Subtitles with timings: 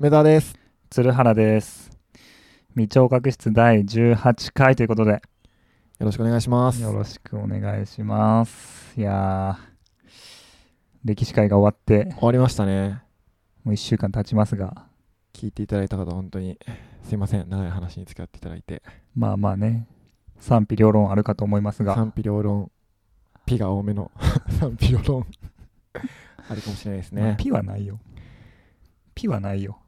[0.00, 0.54] 梅田です。
[0.88, 1.90] 鶴原です。
[2.70, 5.20] 未聴覚室第18回ということで、よ
[5.98, 6.80] ろしくお願いします。
[6.80, 8.98] よろしくお願いします。
[8.98, 10.08] いやー、
[11.04, 13.02] 歴史会が終わって、終わりましたね。
[13.62, 14.86] もう1週間経ちますが、
[15.34, 16.58] 聞いていただいた方、本当に
[17.02, 17.50] すいません。
[17.50, 18.82] 長い話に付き合っていただいて。
[19.14, 19.86] まあまあね、
[20.38, 22.70] 賛否両論あるかと思いますが、賛否両論、
[23.44, 24.10] ピが多めの
[24.58, 25.26] 賛否両論、
[26.48, 27.22] あるかもしれないですね。
[27.22, 28.00] まあピはないよ。
[29.14, 29.79] ピはないよ。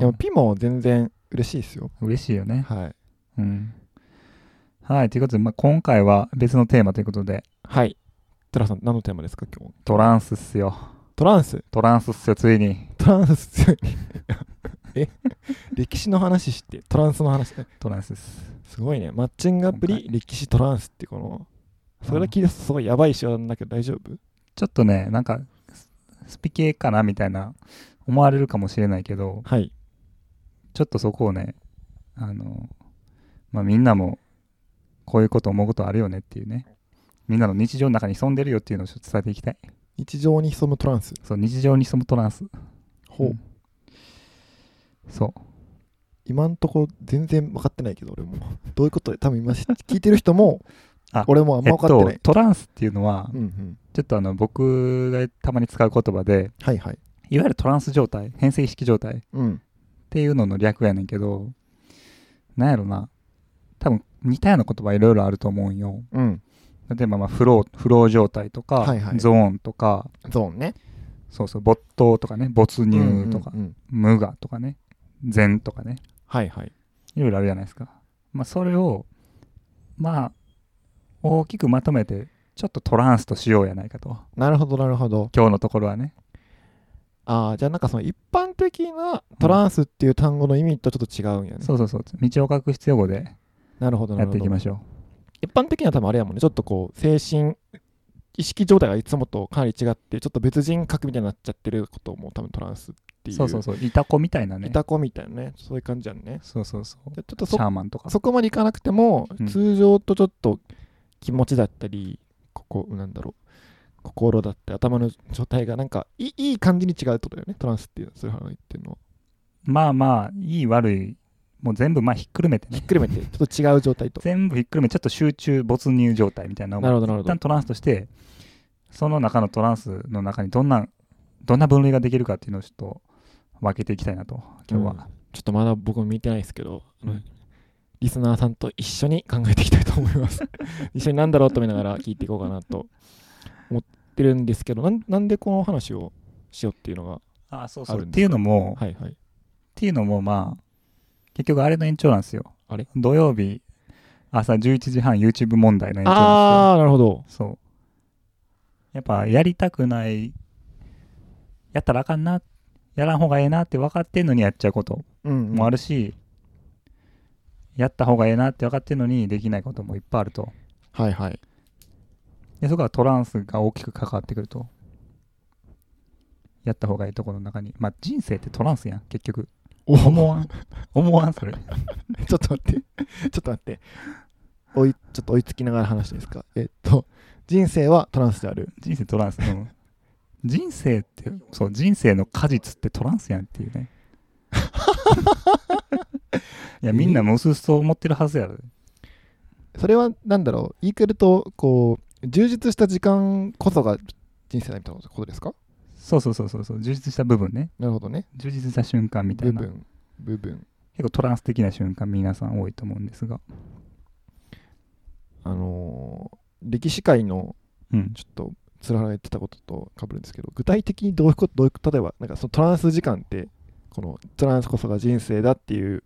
[0.00, 1.90] でも、ピも全然嬉しいですよ。
[2.00, 2.64] 嬉しいよね。
[2.68, 2.94] はい。
[3.38, 3.72] うん。
[4.82, 7.96] はい、ということで、まあ、今回は別のテーマということで、はい。
[8.50, 9.74] トラさん、何のテーマですか、今日？
[9.84, 10.76] トランスっすよ。
[11.14, 11.62] トランス？
[11.70, 12.88] トランスっすよ、ついに。
[12.98, 13.76] トランス。
[14.96, 15.08] え？
[15.74, 17.54] 歴史の話して、トランスの話？
[17.78, 18.52] トランスです。
[18.64, 19.12] すごいね。
[19.12, 21.46] マッチングアプリ、歴史トランスってこの、
[22.02, 24.16] それだけ聞いてすごいやばい手段だけど大丈夫？
[24.56, 25.40] ちょっとね、なんか、
[25.72, 25.88] ス
[26.26, 27.54] スピ系かなみたいな
[28.08, 29.72] 思われるかもしれないけど、はい。
[30.72, 31.54] ちょっとそこをね、
[32.14, 32.68] あの、
[33.52, 34.18] まあ、みんなも
[35.04, 36.66] こういうこと思うことあるよねっていうね、
[37.28, 39.56] みんなの日常の中に潜んでるよっていうのをちょっと伝えていきたい。
[39.98, 41.14] 日常に潜むトランス。
[41.22, 42.44] そう、日常に潜むトランス。
[43.08, 43.28] ほう。
[43.28, 43.40] うん
[45.10, 45.40] そう。
[46.24, 48.36] 今んとこ全然分かってないけど、俺も。
[48.74, 50.60] どういうことで、多分今し聞いてる人も、
[51.12, 52.14] あ俺もあんまえっ分かってない。
[52.14, 53.78] と、トランスっていうのは、うんうん。
[53.92, 56.98] ちょっとあの、僕がたまに使う言葉で、はいはい。
[57.30, 59.60] いわゆるトランス状態、変性意識状態っうん。
[60.10, 61.50] ていうのの略やねんけど、
[62.56, 63.08] なんやろな、
[63.78, 66.02] 多分似たような言葉いろいろあると思うんよ。
[66.12, 66.42] うん。
[66.94, 70.74] 例えば、まあ、フロー、フロー状態とか、はいはいゾーンとか、ゾーンね。
[71.30, 74.76] そうそう、没頭とかね、没入とか、うんうんうん無我とかね、
[75.26, 76.72] 禅とかね、はいはい。
[77.14, 77.88] いろいろあるじゃないですか。
[78.32, 79.06] まあ、それを、
[79.96, 80.32] まあ、
[81.22, 84.16] 大きくまとめて、ちょっとトランスとしようやないかと。
[84.36, 85.30] なるほどなるほど。
[85.34, 86.14] 今日のところはね。
[87.30, 91.58] ああ、じゃあなんかその一般的なトランスっていう単語の意味とちょっと違うんやね。
[91.60, 93.36] そうそうそう、道を書く必要語で
[93.78, 94.38] なるほどなやるほど。
[94.38, 94.80] っていきましょ
[95.40, 96.40] 一般的には多分あれやもんね。
[96.40, 97.54] ちょっとこう、精神、
[98.36, 103.30] 意識状態がいつもとかなり違って、ちょっと別人格みたいになっちゃってることも多分トランスってう。
[103.30, 103.36] いう。
[103.36, 104.72] そうそうそう、いた子みたいなねい。
[104.72, 105.52] た子みたいなね。
[105.56, 106.40] そういう感じやんね。
[106.42, 107.14] そうそうそう。
[107.14, 108.10] ちょっとそシャーマンとか。
[108.10, 110.58] そこまでいかなくても、うん通常とちょっと
[111.20, 112.18] 気持ちだったり、
[112.52, 113.49] ここ、なんだろう、
[114.02, 118.98] 心だったり、頭の状態がなんかいいいい感じに違うってことだよね、トランスっていうのは、そういう話言ってるのは。
[119.64, 121.16] まあまあ、いい悪い、
[121.62, 122.78] もう全部まあひっくるめてね。
[122.78, 124.20] ひっくるめて、ちょっと違う状態と。
[124.20, 127.38] 全部ひっくるめて、ちょっと集中、没入状態みたいなのをなるほど、なるほど一旦。
[127.38, 128.08] トランスとして、
[128.90, 130.86] その中のトランスの中にどんな、
[131.44, 133.02] どんな分類ができるかっていうのをちょっと
[133.60, 135.08] 分けていきたいなと、今日は。
[135.32, 137.22] ちょっとまだ僕も見てないですけど、うん
[138.00, 140.42] リスナーさんと一緒に考えていきたいと思います。
[140.94, 142.86] 一緒になんだろうと見ながら聞いていこうかなと
[143.70, 143.82] 思っ
[144.16, 146.12] てるんですけど、なんなんでこの話を
[146.50, 147.20] しようっていうのが、
[147.50, 148.02] あそうそう。
[148.02, 149.12] っていうのも、はいはい。
[149.12, 149.14] っ
[149.74, 150.62] ていうのもまあ、
[151.34, 152.52] 結局あれの延長なんですよ。
[152.68, 152.86] あれ？
[152.96, 153.62] 土曜日、
[154.30, 157.24] 朝11時半 YouTube 問題の延長なんあー、なるほど。
[157.28, 157.58] そう。
[158.92, 160.32] やっぱやりたくない、
[161.72, 162.42] やったらあかんな、
[162.96, 165.54] やらん方がええなって分かってんのにやっちゃうことうん、うん。
[165.54, 166.14] もあるし、
[167.76, 170.52] やった方がええなって分かってんのにできないこともいっぱいあると。
[170.92, 171.40] はいはい。
[172.60, 174.66] で、そこはトランスが大きく関わってくると。
[176.64, 177.74] やった方がいいところの中に。
[177.78, 179.48] まあ人生ってトランスやん、結局。
[179.86, 180.48] お思わん
[180.94, 181.54] 思わんそれ。
[182.28, 182.72] ちょっと待って。
[182.72, 182.82] ちょ
[183.38, 183.80] っと待って。
[184.74, 186.44] おい、ちょっと追いつきながら話していいですか？
[186.54, 187.06] えっと、
[187.46, 188.72] 人生はトランスである。
[188.78, 189.38] 人生トランス。
[189.40, 189.68] うん
[190.42, 193.90] 人生って、そう、人生の果実ってトランスやんっていうね。
[196.82, 198.56] いや、みんなもうすうすと思ってるはずやろ。
[199.76, 203.96] それは、なんだろう、言い換えると、こう、充実した時間こそが
[204.48, 205.54] 人生だみたいなことですか？
[205.96, 207.70] そうそうそうそうそう、充実した部分ね。
[207.78, 208.26] なるほどね。
[208.36, 209.60] 充実した瞬間みたいな。
[209.60, 209.86] 部分、
[210.20, 210.66] 部分。
[210.96, 213.40] 結構トランス的な瞬間皆さん多いと思うんですが。
[215.44, 217.56] あのー歴史界の
[217.92, 218.12] うん。
[218.12, 223.48] ちょっと、つららが言ってたことと被るんですけど、具体的にどういうこと、どういう例えば、なんかそのトランス時間って、
[223.88, 226.02] このトランスこそが人生だっていう、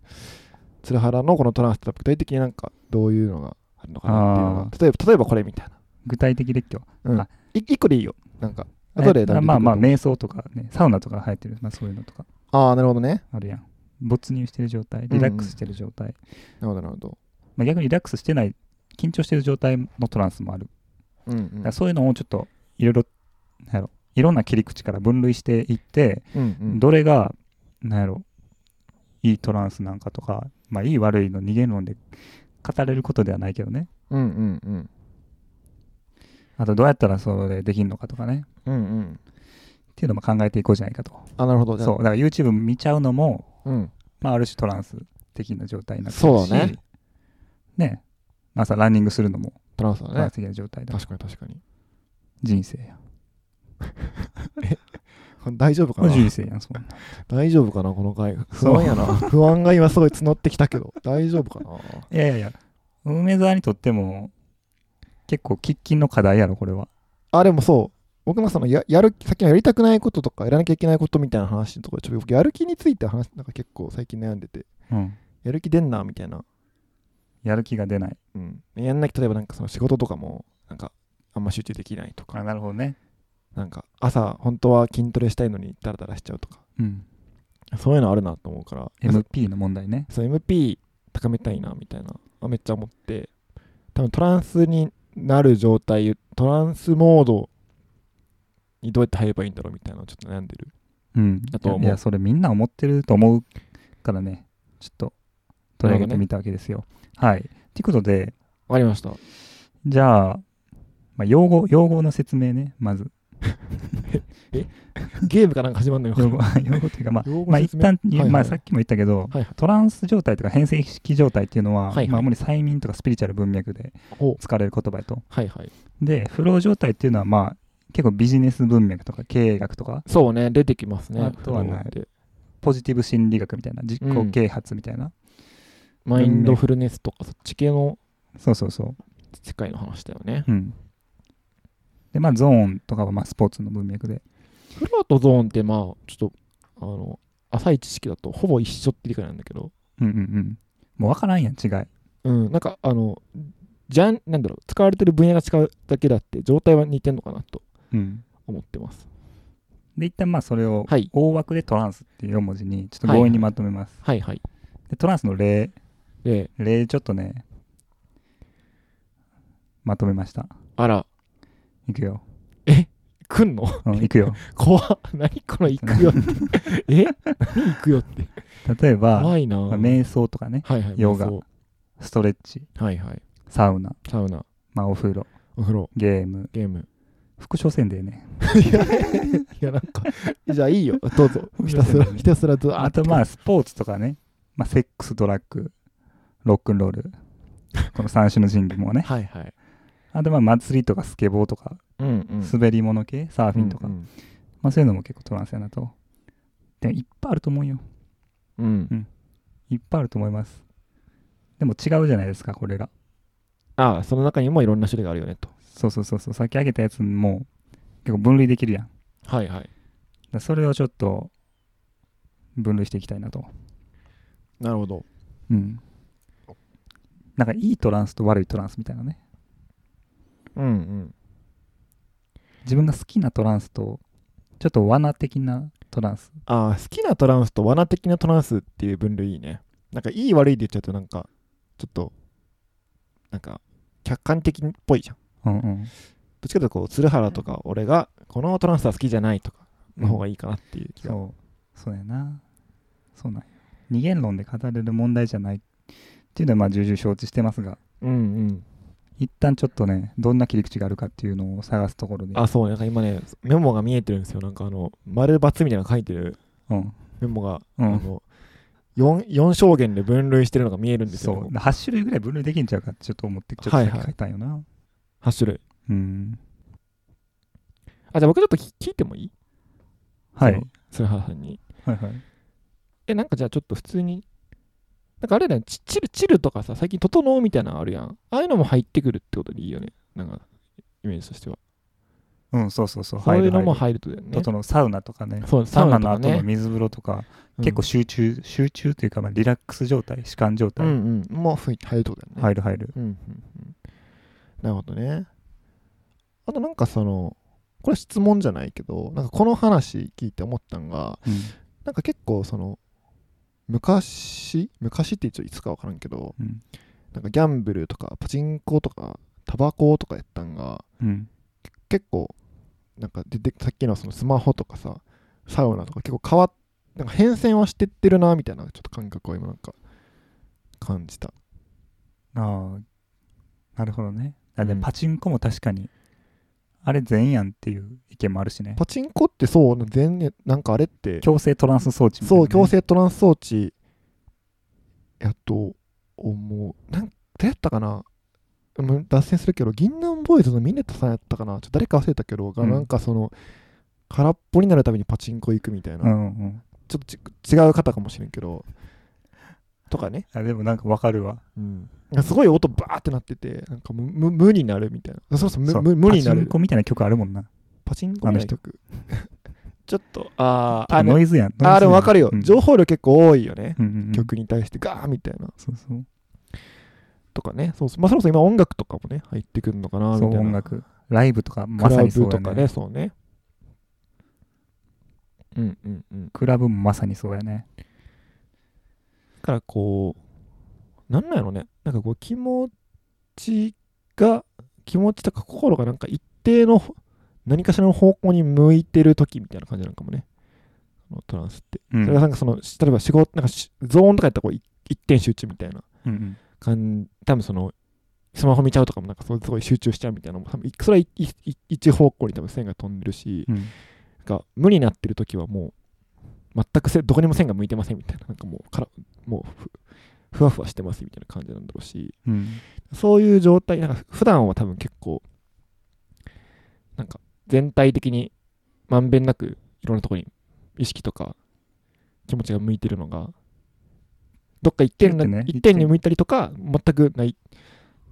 [0.83, 5.67] つらはらのこのトランスって具体的になんかどういうのがあるのかなっていうのあが、例えば、例えばこれみたい
[6.06, 6.85] 具体的列挙。
[7.05, 7.12] な。
[7.12, 7.21] うん。
[7.21, 8.15] あい一個でいいよ。
[8.41, 13.23] なんか、後でまあまあ、瞑想とかね、サウナとか流行ってる、まあそういうのとかああ、なるほどね。
[13.33, 13.67] あるやん。
[14.01, 16.09] 没入してる状態、リラックスしてる状態。
[16.09, 17.19] なるほど、なるほど。
[17.56, 18.55] まあ、逆にリラックスしてない、
[18.97, 20.69] 緊張してる状態のトランスもある。
[21.27, 22.47] うん、うんそういうのをちょっと
[22.79, 23.07] いろいろ、
[23.67, 27.35] なんやろ、いろんな切り口から分類していって、うんうんどれが、
[27.83, 28.23] なんやろ、
[29.23, 31.97] いいトランスなんかとか、まあいい悪いの二元論で
[32.62, 33.89] 語れることではないけどね。
[34.11, 34.91] うんうんうん
[36.56, 38.45] あとどうやったらそれできるのかとかね。
[38.67, 39.21] うんうん。
[39.93, 41.12] っていうのも考えていこうじゃないかと。
[41.37, 41.79] あなるほど。
[41.79, 41.99] そう。
[41.99, 43.91] だから YouTube 見ちゃうのも、うん。
[44.21, 44.97] まあ、ある種トランス
[45.35, 46.21] 的な状態になってるし。
[46.21, 46.75] そうだね。
[47.77, 48.03] ね。
[48.55, 50.15] 朝ランニングするのもトランスだね。
[50.15, 51.61] トランス的な状態だ、確かに確かに。
[52.43, 52.97] 人生や
[55.43, 56.09] これ大丈夫かな？
[56.11, 56.85] 人生やんそんな。
[57.29, 57.93] 大丈夫かな？
[57.93, 58.37] この回。
[58.50, 59.05] 不安やな。
[59.29, 60.95] 不安が今すごい募ってきたけど。
[61.03, 61.79] 大丈夫かな？
[62.11, 62.53] いやいやいや。
[63.05, 64.31] 梅沢にとっても
[65.26, 66.88] 結構喫緊の課題やろこれは。
[67.32, 67.99] あでもそう。
[68.25, 74.65] 僕もそのややるさっきのやりたくないこととかやらなきゃいけないことみたいな話のところでちょっと僕やる気について話なんか結構最近悩んでて。
[74.91, 75.15] うん。
[75.43, 76.44] やる気出んなみたいな。
[77.43, 78.17] やる気が出ない。
[78.35, 78.62] うん。
[78.76, 80.91] やんなきゃ例えばなんかその仕事とかもなんか
[81.35, 82.38] あんま集中できないとか。
[82.38, 82.97] あなるほどね。
[83.55, 86.61] なんか朝本当は筋トレしたいのにダラダラしちゃうとか。
[86.79, 87.05] うん。
[87.79, 88.91] そういうのあるなと思うから。
[89.03, 90.06] MP の問題ね。
[90.09, 90.79] そう MP
[91.12, 92.15] 高めたいなみたいな。
[92.41, 93.29] あめっちゃ思って。
[93.93, 97.49] 多分トランスになる状態トランスモード
[98.82, 100.69] にどうやって入ればいいんだろうみたいなのをちょっと悩んでる。
[101.16, 101.44] うん。
[101.46, 101.84] だと思う。
[101.84, 103.44] いやそれみんな思ってると思う
[104.02, 104.46] からね。
[104.81, 105.12] ちょっと
[105.78, 106.84] 取り上げてみたわけですよ、
[107.16, 107.43] はい。
[107.43, 107.50] とい
[107.81, 108.34] うことで。
[108.69, 109.12] わかりました。
[109.87, 110.40] じゃあ、
[111.16, 113.11] まあ、用語用語の説明ねまず
[115.27, 116.15] ゲームかなんか始まるのよ。
[116.19, 116.37] 用語
[116.89, 119.47] いうかまあまあ一旦、はいはいまあ、さっきも言ったけど、はいはい。
[119.56, 122.09] トランス状態とか変性式状態っていうのは、はいはい。
[122.09, 125.23] まあ、主に催眠とかスピリチュアル文脈でお使われる言葉やと。
[125.29, 125.71] はいはい。
[126.03, 127.56] で、フロー状態っていうのは、まあ、
[127.93, 131.23] 結構ビジネス文脈とか経営学とか、そうね出てきますね。
[131.23, 132.09] あとはねフローって。
[132.61, 135.12] ポジティブ心理学みたいな、自己啓発みたいな。
[136.05, 137.99] マインドフルネスとかそっち系の
[138.39, 138.97] そうそうそう。
[139.43, 140.45] 世界の話だよね。
[140.49, 140.75] うん。
[142.12, 144.23] で、まあ、ゾーンとかは、まあ、スポーツの文脈で。
[144.79, 146.32] フローとゾーンってまあちょっと
[146.81, 147.19] あの
[147.50, 150.59] 浅い知識だとほぼ一緒って理解なんだけどうんうんうん。
[150.97, 151.71] もう分からんやん、違い。
[152.25, 153.21] うんなんかあの
[153.88, 157.62] じゃんなんだろう使われてる分野が違うだけだって状態は似てんのかなと
[157.93, 158.25] うん。
[158.47, 159.06] 思ってます
[159.97, 163.97] で、一旦まあ、それをはい大枠でトランスっていう4文字に、ちょっと強引にまとめます。
[164.03, 164.43] はいはい
[164.91, 165.71] で、トランスの例、
[166.25, 167.44] で例ちょっとね、
[169.85, 170.49] まとめました。
[170.76, 171.06] あら
[171.88, 172.23] いくよ。
[173.35, 173.65] 来んの？
[173.85, 174.33] うん、いくよ。
[174.55, 174.99] 怖っ。
[175.13, 176.85] 何この行くよって。
[176.89, 177.05] え？
[177.05, 178.29] 何行くよって。
[178.81, 181.29] 例えば、怖いな、まあ瞑想とかね、はいはいヨガ。
[182.01, 183.23] ストレッチ、はいはい。
[183.49, 184.45] サウナ、サウナ。
[184.73, 185.27] まあ、お風呂、
[185.57, 185.91] お風呂。
[185.97, 186.87] ゲーム、ゲーム。
[187.39, 188.25] 副所線でね。
[188.55, 190.03] いやいやなんか
[190.49, 190.99] じゃあいいよ。
[191.17, 191.49] どうぞ。
[191.67, 194.17] ひたすらひたすらずあとまあ、スポーツとかね、
[194.57, 195.73] まあ、セックス、ドラッグ、
[196.45, 197.13] ロックンロール、
[197.95, 199.03] この三種の神器もね。
[199.03, 199.53] はいはい
[200.16, 204.08] あとまあ、祭りとかスケボーとか、うんうん滑り物系、サーフィンとか、うん
[204.62, 205.90] まあ、そういうのも結構トランスやなと。
[206.81, 207.81] でもいっぱいあると思うよ。
[208.58, 209.06] うん、うん
[209.70, 210.62] いっぱいあると思います。
[211.58, 212.88] でも違うじゃないですか、これら。
[213.76, 217.44] ああその中にもいろんな種類があるよねとそうそうそうそう、さっき挙げたやつも
[218.05, 218.88] 結構分類できるやん。
[219.26, 219.70] はいはい
[220.34, 221.31] らそれをちょっと
[222.56, 223.44] 分類していきたいなと。
[224.61, 225.05] なるほど
[225.50, 225.81] うん。
[227.37, 229.19] なんかいいトランスと悪いトランスみたいなね。
[230.56, 231.15] うんうん
[232.65, 234.01] 自分が好きなトランスと、
[234.59, 236.33] ちょっと罠的なトランス。
[236.47, 239.61] ああ好きなトランスと罠的なトランスっていう分類いいね
[239.93, 241.29] なんかいい悪いで言っちゃうとなんか
[241.79, 242.12] ちょっと
[243.31, 243.61] なんか
[244.03, 245.85] 客観的っぽいじゃんうんうん。
[245.85, 245.89] どっ
[246.49, 249.67] ちかというとこう鶴原とか俺がこのトランスは好きじゃないとか
[249.97, 251.79] の方がいいかなっていう気が、そう。
[251.79, 252.41] そうやな。
[253.15, 253.47] そうなんや。
[253.91, 255.61] 二元論で語れる問題じゃないっ
[256.35, 258.12] ていうのはまあ重々承知してますが、うんう
[258.52, 258.64] ん
[259.18, 262.33] 一旦ちょっとね、どんな切り口があるかっていうのを探すところで。
[262.37, 266.37] あそうなんか今ねメモが見えてるんですよなんかあの丸×みたいなの書いてる
[266.71, 266.92] うん。
[267.21, 268.23] メモが、うんあの
[268.97, 271.49] 4, 4証言で分類してるのが見えるんですよそう。
[271.49, 274.61] 8種類ぐらい分類できんちゃうかってちょっと思って、ちょっと書いたんよな。
[275.23, 276.38] 8種類うん。
[278.12, 279.30] あじゃあ僕ちょっと聞聞いてもいい？
[280.35, 280.52] はい。
[280.54, 282.12] その鶴原さんにはいはい。
[283.09, 284.25] えなんかじゃあちょっと普通に
[285.25, 285.64] なんかあれだよね。
[285.66, 288.19] チチルチルとかさ最近整うみたいなのあるやん。
[288.31, 289.95] ああいうのも入ってくるってことでいいよね。
[290.14, 290.38] なんか
[291.02, 291.59] イメージとしては。
[292.52, 293.21] うん、そうそうそう。
[293.23, 294.28] そういうのも入るとだよね。
[294.31, 294.52] 入る。
[294.52, 295.43] のサウナとかね。
[295.47, 297.25] そうサウナの後の水風呂とか、
[297.57, 297.64] うん。
[297.64, 301.35] 結構集中、集中というか、まあ、リラックス状態、弛緩状う態、んうん。
[301.35, 302.43] もう入るとだよね。
[302.43, 302.93] 入る入る。
[302.95, 303.76] うんうんうん。
[304.61, 305.26] なるほどね。
[306.45, 307.35] あとなんかその
[307.81, 311.35] これ質問じゃないけどなんかこの話聞いて思ったんがうん。
[311.85, 312.78] なんか結構その
[313.68, 316.62] 昔昔って一応いつか分からんけどうん。
[317.12, 321.28] なんかギャンブルとかパチンコとかタバコとかやったんがうん。
[321.88, 322.35] 結構
[322.99, 324.97] なんか出てさっきのそのスマホとかさ
[325.47, 326.52] サウナとか結構変わっ
[326.97, 329.75] なんか変遷はしてってるなみたいなちょっと感覚を今なんか
[330.78, 331.33] 感じた
[332.37, 332.78] ああ、
[333.76, 334.35] なるほどね。
[334.56, 335.88] あでうんパチンコも確かに、
[336.85, 338.75] あれ全やんっていう意見もあるしね。
[338.79, 341.21] パチンコってそう全ねなんかあれって。
[341.21, 342.43] 強制トランス装置みたいなね。
[342.43, 343.73] そう強制トランス装置。
[345.19, 345.73] やと
[346.17, 346.93] 思う。
[346.93, 347.12] なんど
[347.43, 348.05] うやったかな？
[348.76, 351.55] うん脱線するけど銀杏ボーイズのミネタさんやったかな？
[351.55, 352.71] ちょっと誰か忘れたけどがうん。
[352.71, 353.33] なんかその、
[354.09, 356.62] 空っぽになるためにパチンコ行くみたいな、うんうん。
[356.88, 358.64] ちょっとち違う方かもしれんけど
[359.91, 361.38] とかね、あでもなんかわかるわ。
[361.57, 361.88] うん、
[362.23, 365.38] すごい音バーってなっててなんか無無になるみたいな。
[365.38, 365.83] そうそう無そう。
[365.83, 366.41] 無無になる。
[366.41, 367.45] パチンコみたいな曲あるもんな。
[367.85, 368.79] パチンコみたいな曲？
[369.87, 371.75] ちょっとあーあノイズやんノイズやん。
[371.75, 372.41] あーでも分かるよ、うん。
[372.41, 374.12] 情報量結構多いよね、うんうんうん。
[374.12, 375.49] 曲に対してガーみたいな。
[375.57, 376.05] そうそう。
[377.35, 377.75] とかね。
[377.76, 378.00] そうそう。
[378.00, 380.41] まあそろそろ今音楽とかもね入ってくるのかなみそたいうな。
[380.41, 380.83] 音楽。
[381.11, 383.12] ライブとかまさにそうやブとかねねそうね。
[385.57, 386.31] うんうんうん。
[386.33, 387.67] クラブもまさにそうやね。
[387.76, 387.85] だ
[389.45, 391.67] からこうなんなんやろね。
[391.85, 392.71] なんかこう気持
[393.37, 393.75] ち
[394.17, 394.45] が
[394.85, 396.83] 気持ちとか心がなんか一定の
[397.47, 400.25] 何かしらの方向に向いてる時みたいな感じなのかもね。
[401.27, 402.05] トランスって、うん。
[402.05, 406.37] それがなんかその例えば仕事なんかしゾーンとかやったらこうい一点集中みたいなうんうん。
[406.59, 407.73] 感多分その
[408.33, 411.05] スマホ見ちゃうとかもなんかすごい集中しちゃうみたいなのも多分それは
[411.69, 413.57] 一方向に多分線が飛んでるし、うん。
[413.57, 413.65] なん
[414.25, 415.73] か無になってる時はもう
[416.54, 418.26] 全くせどこにも線が向いてませんみたいな。
[418.28, 418.88] なんかもうから
[419.26, 419.70] もうふ
[420.38, 422.14] ふわふわしてますみたいな感じなんだろうし。
[422.26, 422.49] うん。
[422.92, 424.04] そういう状態なんか。
[424.08, 425.23] 普段は多分結構
[426.96, 428.32] なんか全体的に
[428.88, 430.28] まんべんなくいろんなところに
[430.78, 431.37] 意識とか
[432.26, 433.30] 気持ちが向いてるのが
[434.62, 435.76] どっか一点ね一点。
[435.76, 437.34] に向いたりとか全くないっ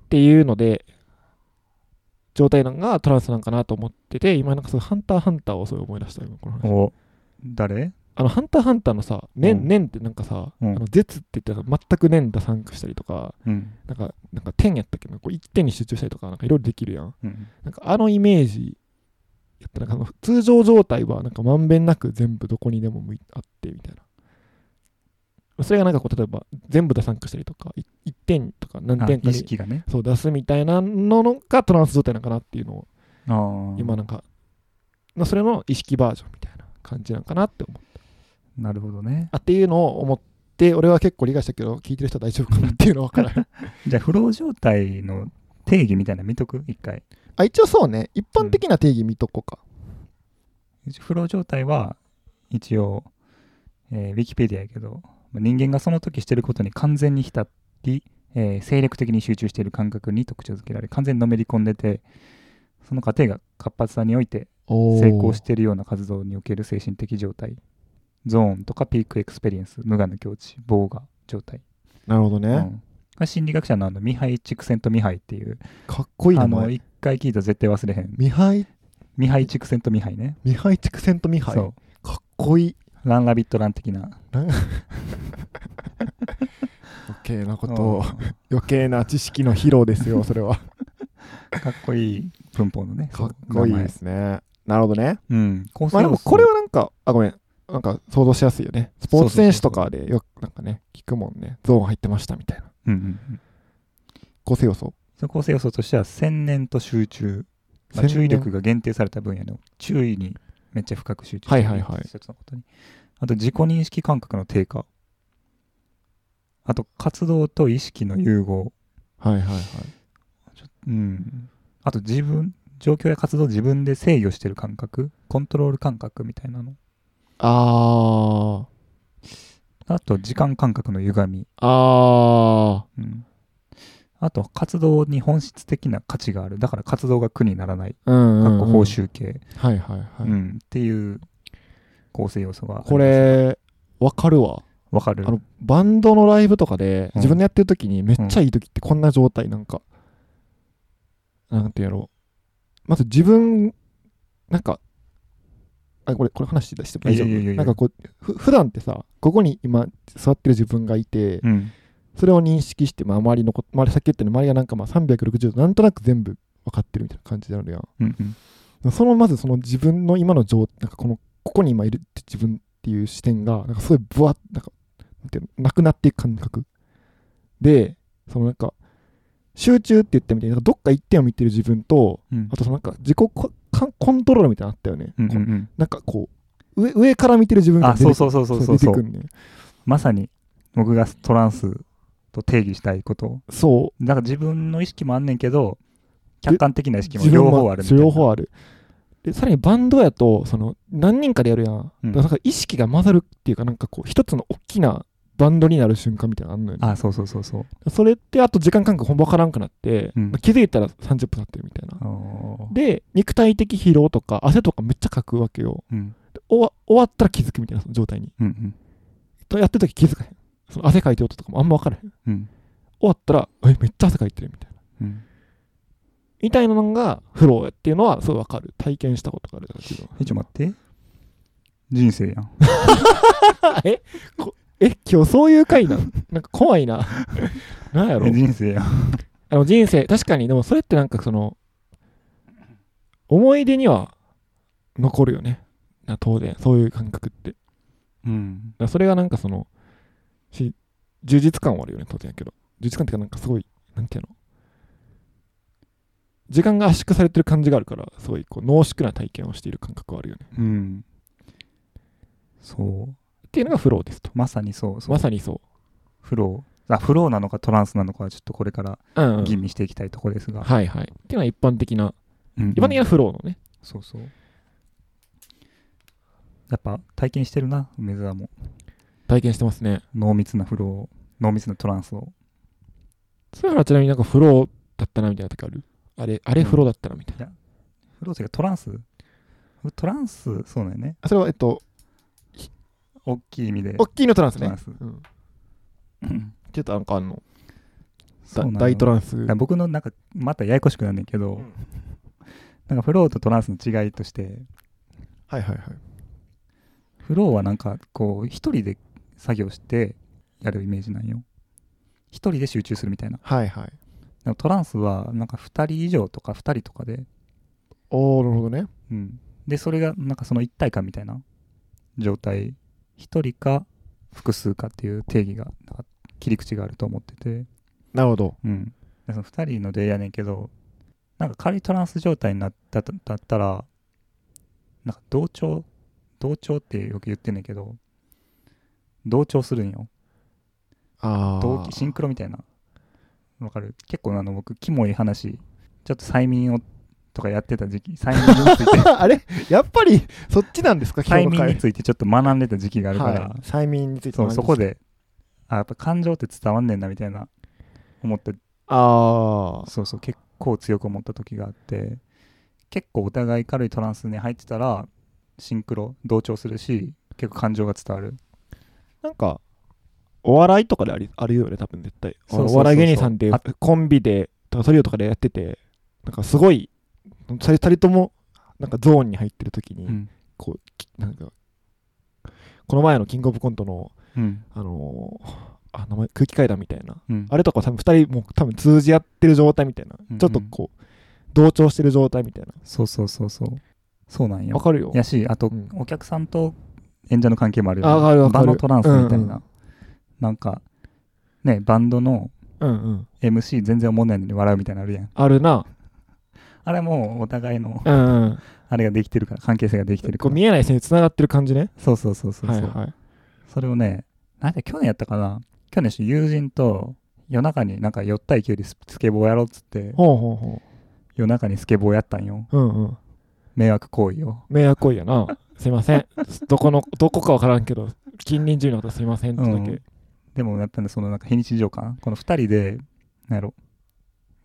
[0.09, 0.85] ていうので
[2.35, 6.71] 状態なんがトランスなんかなと思ってて今なんかそうハンターハンターをそう思い出した今この話。
[6.71, 6.93] お
[7.45, 7.93] 誰？
[8.15, 9.69] あのハンターハンターのさ年、うん。
[9.69, 10.77] 年ってなんかさ、うん。
[10.77, 13.73] あの絶って言ったら全く年出さんくしたりとかうん。
[13.87, 17.15] なんかなんか点やったっけなこう一点に集中したりとかなんかいろいろできるやん。
[17.23, 17.49] うん。
[17.65, 18.77] なんかあのイメージ
[19.61, 24.03] やったらなんかあの通常状態はなんかまんべんなく全部どこにでも向いあってみたいな。
[25.65, 29.85] それがなんかこう例えば全部出さんくしたりとかい一点とか何点かに識がね。
[29.89, 34.25] そう出すみたいなのがトランス状態なのかなっていうのを今なんか
[35.15, 37.92] まあそれの意識バージョンみたいな感じなのかなって思う
[38.59, 39.29] なるほどね。
[39.33, 40.21] あっていうのを思っ
[40.57, 43.47] て俺は結構理解したけど聞いてる人は大丈夫かなっていうのは分からない
[43.89, 45.31] じゃあフロー状態の
[45.65, 46.65] 定義みたいなの見とく？
[46.67, 47.03] 一回。
[47.37, 48.11] あ一応そうね。
[48.15, 49.59] 一般的な定義見とこうか、
[51.01, 51.97] フロー状態は
[52.51, 53.05] 一応、
[53.91, 55.01] えーウィキペディアやけど
[55.33, 57.47] まあ人間がその時してることに完全に浸
[57.85, 58.03] り、
[58.35, 62.01] えー精力的に集中している感覚に特徴づけられ完全にのめり込んでて
[62.89, 67.57] その過程が活発さにおいて成功しているような活動における精神的状態
[68.27, 71.61] ゾーンとかピークエクスペリエンス無我の境地忘我状態、
[72.07, 72.81] なるほどね、
[73.19, 73.27] うん。
[73.27, 76.61] 心理学者のあのミハイ・チクセント・ミハイっていうかっこいい名前。
[76.61, 78.15] あの一回聞いたら絶対忘れへん。
[78.17, 78.67] ミハイ？
[79.17, 81.55] ミハイ・チクセント・ミハイね、ミハイチクセントミハイ？
[81.55, 81.75] そう。
[82.03, 82.77] かっこいい。
[83.05, 84.11] Run Rabbit Run 的な。
[84.33, 84.53] 余
[87.25, 88.03] 計なことをうん。
[88.51, 90.61] 余計な知識の披露ですよそれは。
[91.51, 94.41] かっこいい文法のねかっこいいですね。
[94.67, 95.19] なるほどね。
[95.29, 95.71] そうん。
[95.93, 97.35] まあでもこれはなんかあごめん
[97.69, 98.93] なんか想像しやすいよね。
[99.01, 101.59] スポーツ選手とかでよくなんかね聞くもんね。
[101.65, 102.65] ゾーン入ってましたみたいな。
[102.87, 103.01] うんうん
[103.31, 103.41] うん。
[104.45, 104.95] 構成要素。
[105.17, 107.45] その構成要素としては専念と集中、
[107.95, 110.37] まあ注意力が限定された分野の注意に
[110.73, 112.03] めっちゃ深く集中はいはいはい。
[112.05, 112.63] 一つのことに。
[113.21, 114.85] あと自己認識感覚の低下。
[116.65, 118.73] あと活動と意識の融合。
[119.19, 119.63] はいはいはい。
[120.89, 121.49] うん。
[121.85, 125.13] あと自分状況や活動を自分で制御してる感覚。
[125.29, 126.75] コントロール感覚みたいなの
[127.45, 128.67] あ
[129.89, 131.45] あと時間感覚の歪み、ー。
[131.57, 133.27] あうん、
[134.21, 136.61] あと活動に本質的な価値がある。
[136.61, 137.97] だから活動が苦にならない。
[138.07, 141.21] ーうんうん、うん、かっこ報酬系、はいはいはい、うん、っていう
[142.13, 143.59] 構成要素がこれ
[143.99, 144.63] わかるわ。
[144.93, 145.25] わかる。
[145.27, 147.21] あのバンドのライブとかでうん。
[147.23, 149.83] 自分でやってる時にめっちゃいい時ってこんな状態なんか、
[151.51, 152.89] なんてやろう。
[152.89, 153.75] まず自分
[154.49, 154.79] なんか
[156.05, 157.17] あこれこれ話しても大
[157.57, 161.73] なんかこうふ普段ってさここに今座ってる自分がいて、うん。
[162.17, 167.89] それを認識して、まあ、周りのこ周りさっき言ったように周りがなんかまあ360度なんとなく全部分かってるみたいな感じになるやん。
[168.01, 168.37] うん
[168.85, 168.93] うん。
[168.93, 174.71] そのまずその自分の今の状なんかこのここに今いるって自分っていう視点がなんかすごいぶわっなんか
[175.57, 176.65] なくなっていく感覚。
[177.61, 177.97] で
[178.31, 178.75] そのなんか
[179.55, 182.49] 集中って言ったみたいになんかどっか一点を見てる自分とうん。
[182.53, 185.69] あとそのなんか自己コココントロールみたいなのあったよね、うんうんうん。
[185.77, 186.29] なんかこ
[186.77, 188.15] う上上から見てる自分があ出てくる。
[188.15, 189.05] そうそうそうそうそう。
[189.85, 190.31] まさに
[190.75, 191.81] 僕がトランス
[192.33, 193.41] と定義したいこと。
[193.51, 195.77] そだから自分の意識もあんねんけど
[196.41, 198.05] 客観的な意識も両方あるみたいな。
[198.05, 198.51] 両方ある。
[199.23, 202.13] でさらにバンドやとその何人かでやるやん、うん。
[202.13, 205.05] だからなんか意識が混ざるっていうかなんかこう一つの大きな
[205.43, 206.87] バンドになる瞬間みたいなのあんのよね。
[206.87, 207.91] あそうそうそうそう。
[207.91, 210.31] それってあと時間感覚ほんま分からんくなって、うん。
[210.31, 211.99] まあ気づいたら30分経ってるみたいな。
[212.73, 215.83] で肉体的疲労とか汗とかめっちゃかくわけよ。
[215.91, 216.15] うん。
[216.33, 218.31] で終わ終わったら気づくみたいな状態に。
[218.39, 218.75] うんうん。
[219.49, 220.37] とやってる時気づかへん。
[220.71, 222.13] その汗かいてる音とかもあんま分からへん。
[222.29, 222.49] うん。
[223.01, 224.71] 終わったらえめっちゃ汗かいてるみたい
[225.01, 225.07] な。
[225.09, 225.23] うん。
[226.41, 228.75] みたいなのがフローっていうのはすごい分かる。
[228.79, 229.67] 体験したことがある。
[229.67, 230.73] から自分はえちょっと待って。
[231.91, 232.51] 人生やん。
[233.85, 234.03] え？
[234.39, 234.55] こ
[234.85, 236.13] え今日そういう回なん？
[236.33, 237.07] なんか怖いな。
[237.93, 238.27] なんやろ？
[238.27, 238.85] え人生やん。
[239.51, 241.57] あの人生確かにでもそれってなんかその
[243.29, 244.15] 思い出には
[244.99, 245.61] 残るよね。
[246.07, 246.57] な当然。
[246.59, 247.55] そういう感覚って。
[248.27, 248.75] うん。
[248.79, 249.67] らそれがなんかその
[250.51, 250.75] し
[251.25, 252.53] 充実感はあるよね当然やけど。
[252.81, 254.35] 充実感っていうかなんかすごいなんていうの？
[256.51, 260.47] 時間が圧縮されてる感じがあるからすごいこう濃縮な体験をしている感覚はあるよね。
[260.59, 261.05] うん。
[262.61, 263.15] そう
[263.53, 264.31] っていうのがフローですと。
[264.33, 265.11] まさにそうそう。
[265.11, 265.61] まさにそ
[266.23, 266.95] フロー。
[266.95, 271.03] あフローなのかトランスなのかはちょっとこれからううん、うん、吟味していきたいところですが、はいはい。
[271.03, 272.15] っていうのは一般的な
[272.57, 273.59] うん一般的なフローのね。
[273.83, 274.23] そうそう。
[276.71, 278.49] やっぱ体験してるな梅沢も。
[279.27, 280.01] 体験してますね。
[280.15, 282.33] 濃密なフロー濃密なトランスを。
[283.53, 285.85] それはちなみになんかフローだったなみたいな時ある？
[286.17, 287.53] あれあれフローだったなみたいな、
[288.19, 288.91] フローというかトランス？
[289.97, 290.63] トランス？
[290.65, 291.17] そうだよね。
[291.21, 291.83] あそれはえっと
[293.25, 293.95] 大きい意味で。
[293.99, 294.63] 大きいのトランスね。
[294.63, 294.89] トランス。
[294.89, 295.23] うん、
[296.23, 296.55] うん。
[296.73, 297.43] ちょっとなんかあんの
[298.45, 298.81] そうなの。
[298.81, 299.37] 大トランス。
[299.37, 301.61] だから僕のなんかまたややこしくなんねんけど、
[302.89, 304.63] なんかフローとトランスの違いとして。
[305.47, 305.87] はいはいはい。
[307.19, 308.99] フローはなんかこう一人で
[309.37, 310.17] 作業して
[310.61, 311.43] やるイメージなんよ。
[312.31, 313.39] 一人で集中するみたいな。
[313.43, 313.93] はいはい。
[314.45, 317.25] でもトランスはなんか2人以上とか2人とかで、
[318.11, 318.87] おーなるほどね。
[319.11, 321.41] うん、でそれがなんかその一体感みたいな
[322.19, 322.75] 状態
[323.17, 323.85] 一人か
[324.33, 325.71] 複数かっていう定義が
[326.41, 327.65] 切り口があると思ってて、
[328.13, 328.57] なるほど。
[328.65, 328.93] うん、
[329.27, 330.71] でその2人の出やねんけど
[331.39, 333.85] なんか仮トランス状態になっただったら
[335.05, 335.85] なんか同調
[336.39, 337.97] 同調ってよく言ってんねんけど
[339.25, 340.09] 同調するんよ。
[341.21, 342.59] ああ同期シンクロみたいな。
[343.61, 343.95] わかる？
[344.07, 345.59] 結構あの僕キモい話。
[346.05, 346.81] ちょっと催眠を
[347.33, 349.09] とかやってた時期催眠について。
[349.09, 349.41] あれ？
[349.69, 351.23] やっぱりそっちなんですか？
[351.23, 354.99] 催眠についてちょっと学んでた時期があるから、はい、催眠についてそうそこで
[355.69, 357.49] あやっぱ感情って伝わんねんなみたいな
[358.23, 358.53] 思って。
[358.89, 362.19] ああそうそう結構強く思った時があって。
[362.91, 365.09] 結構お互い軽いトランスに入ってたら
[365.59, 368.37] シンクロ同調するし結構感情が伝わる。
[369.23, 369.63] なんか
[370.43, 372.37] お笑いとかでありあるよね多分絶対。
[372.51, 375.79] お笑い芸人さんであコンビでとかトリオとかでやってて
[376.25, 376.91] なんかすごい
[377.59, 378.33] 2人とも
[378.79, 380.29] なんかゾーンに入ってる時に、うん。
[380.57, 381.53] こうきなんか
[382.87, 384.65] この前のキングオブコントのうん。
[384.75, 387.17] あのーあ名前空気階段みたいな。
[387.29, 387.47] うん。
[387.51, 391.05] あれとか多分2人もう多分通じ合ってる状態みたいな、うんちょっとこう
[391.53, 392.73] 同調してる状態みたいな。
[392.83, 393.69] そうそうそうそう。
[394.27, 394.75] そうなんよ。
[394.75, 395.13] わかるよ。
[395.15, 395.89] やしあと、うん。
[395.95, 396.75] お客さんと
[397.29, 399.63] 演者の関係もあるよ、あわかる場のトランスみたいな、
[400.41, 400.81] なんか
[401.65, 402.51] ねバンドの
[403.41, 405.31] MC 全然思んないのに笑うみたいなのあるやん。
[405.35, 405.87] あるな
[406.85, 408.59] あれもうお互いのうんうん。
[408.89, 410.51] あれができてるから関係性ができてるから。
[410.51, 411.91] こう見えない線に繋がってる感じね。
[411.97, 413.15] そうそうそうそうそう、はいはい。
[413.69, 414.25] それをね
[414.61, 415.61] なんで去年やったかな。
[415.91, 417.15] 去年友人と
[417.49, 420.83] 夜中になんか酔った勢いでススケボーやろうっつってほうほうほ
[421.37, 422.67] 夜中にスケボーやったんよ。
[422.71, 423.17] ううんうん。
[423.77, 424.57] 迷惑行為を。
[424.69, 425.47] 迷惑行為やな。
[425.79, 426.27] すいません。
[426.69, 428.09] どこのどこかわからんけど
[428.45, 430.03] 近隣住民の方すいませんってだけ、うん。
[430.55, 432.19] でもやっぱりそのなんか非日常感。
[432.21, 432.99] この2人で
[433.49, 433.75] なんやろ。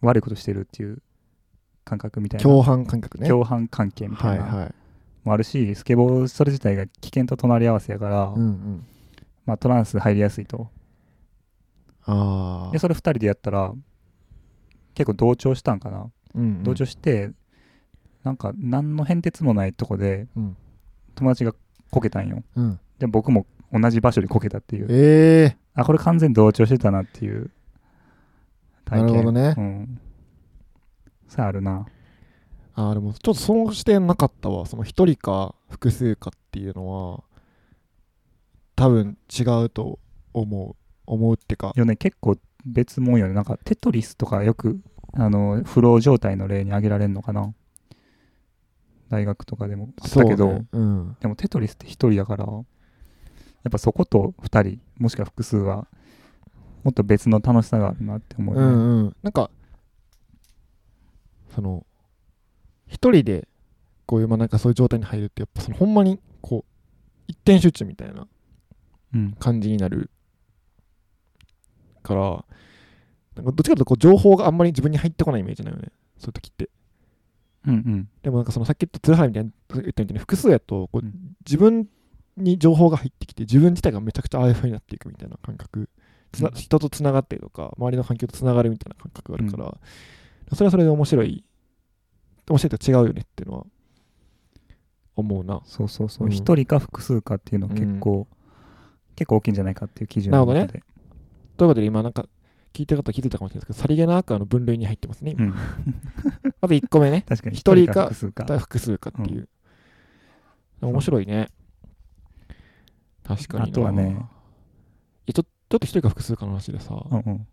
[0.01, 1.01] 悪いことしてるっていう
[1.87, 2.43] 感覚みたいな。
[2.43, 3.27] 共犯感覚ね。
[3.27, 4.43] 共犯関係みたな。
[4.43, 4.73] はいいはい。
[5.23, 8.85] もあるし、スケボーそれ自体が危険と隣り合わせやから、うんうん。
[9.45, 10.69] まあ、トランス入りやすいと。
[12.09, 13.73] ああでそれ2人でやったら
[14.95, 16.63] 結構同調したんかな、うんうん。
[16.63, 17.31] 同調して
[18.23, 20.57] なんか何の変哲もないとこでうん。
[21.15, 21.53] 友達が
[21.89, 22.43] こけたんよ。
[22.55, 22.79] うん。
[22.99, 24.87] で僕も同じ場所でこけたっていう。
[24.89, 27.51] ええあこれ完全に同調してたなっていう
[28.85, 29.07] 体験。
[29.07, 29.55] なるほどね。
[29.57, 29.99] うん
[31.27, 31.85] さああるな。
[32.75, 34.65] あーでもちょっとその視点なかったわ。
[34.65, 37.23] その一人か複数かっていうのは
[38.75, 39.99] 多分違うと
[40.33, 40.75] 思う。
[41.07, 41.71] 思うってか。
[41.75, 43.33] いやね結構別もんよね。
[43.33, 44.79] なんかテトリスとかよく
[45.13, 47.53] あのフロー状態の例に挙げられるのかな。
[49.09, 49.89] 大学とかでも。
[50.01, 50.65] あったけど、ね。
[50.71, 51.17] うん。
[51.21, 52.51] でもテトリスって1人だからや
[53.69, 55.87] っぱそこと2人もしくは複数は
[56.83, 59.15] もっと別の楽しさがあるなって思うね、んうん。
[59.23, 59.49] なんか
[61.57, 61.87] その
[62.85, 63.47] 一人で
[64.05, 66.71] こういうまあなんかそういう状態に入るってやっぱそのほんまにこう
[67.27, 68.27] 一点集中みたいな
[69.15, 69.31] うん。
[69.39, 70.11] 感じになる
[72.03, 72.45] から
[73.35, 75.91] なんかどっちかというとこう情報があんまり自分に入ってこないイメージなのよね。
[76.19, 76.69] そういう時って。
[77.65, 78.09] うんうん。
[78.21, 81.35] でもなんかそのさっき言った鶴原みたいな言ったみたいに複数やとこううん。
[81.43, 81.87] 自分
[82.37, 85.89] に情報が入ってきて自分自体がめちゃくちゃああいう風になっていくみたいな感覚。
[86.53, 89.77] 人とつながってとか周りの環境とつながるみたいな感覚があるから、
[90.53, 91.43] それはそれで面白い。
[92.49, 93.65] 面白いと違うよねっていうのは
[95.15, 95.61] 思うな。
[95.65, 96.27] そうそうそう。
[96.27, 96.33] うん。
[96.33, 98.27] 一、人か複数かっていうのは結構、
[99.15, 100.67] 結構大きいんじゃないかっていう基準なるほどね。
[100.67, 100.81] という
[101.67, 102.27] ことで今なんか
[102.71, 105.45] 聞いてる方は気づいたかもしれないですけどさりげなくあの分類に入ってますね、今。
[105.45, 105.53] うん、
[106.61, 107.25] まず1個目ね。
[107.27, 107.55] 確かに。
[107.55, 109.49] 一人か複数か複数かっていう、
[110.81, 111.49] 面白いね。
[113.23, 113.69] 確かにな。
[113.69, 114.25] あとはね。
[115.33, 117.47] ちょちょっと一人か複数かの話でさ、うんうん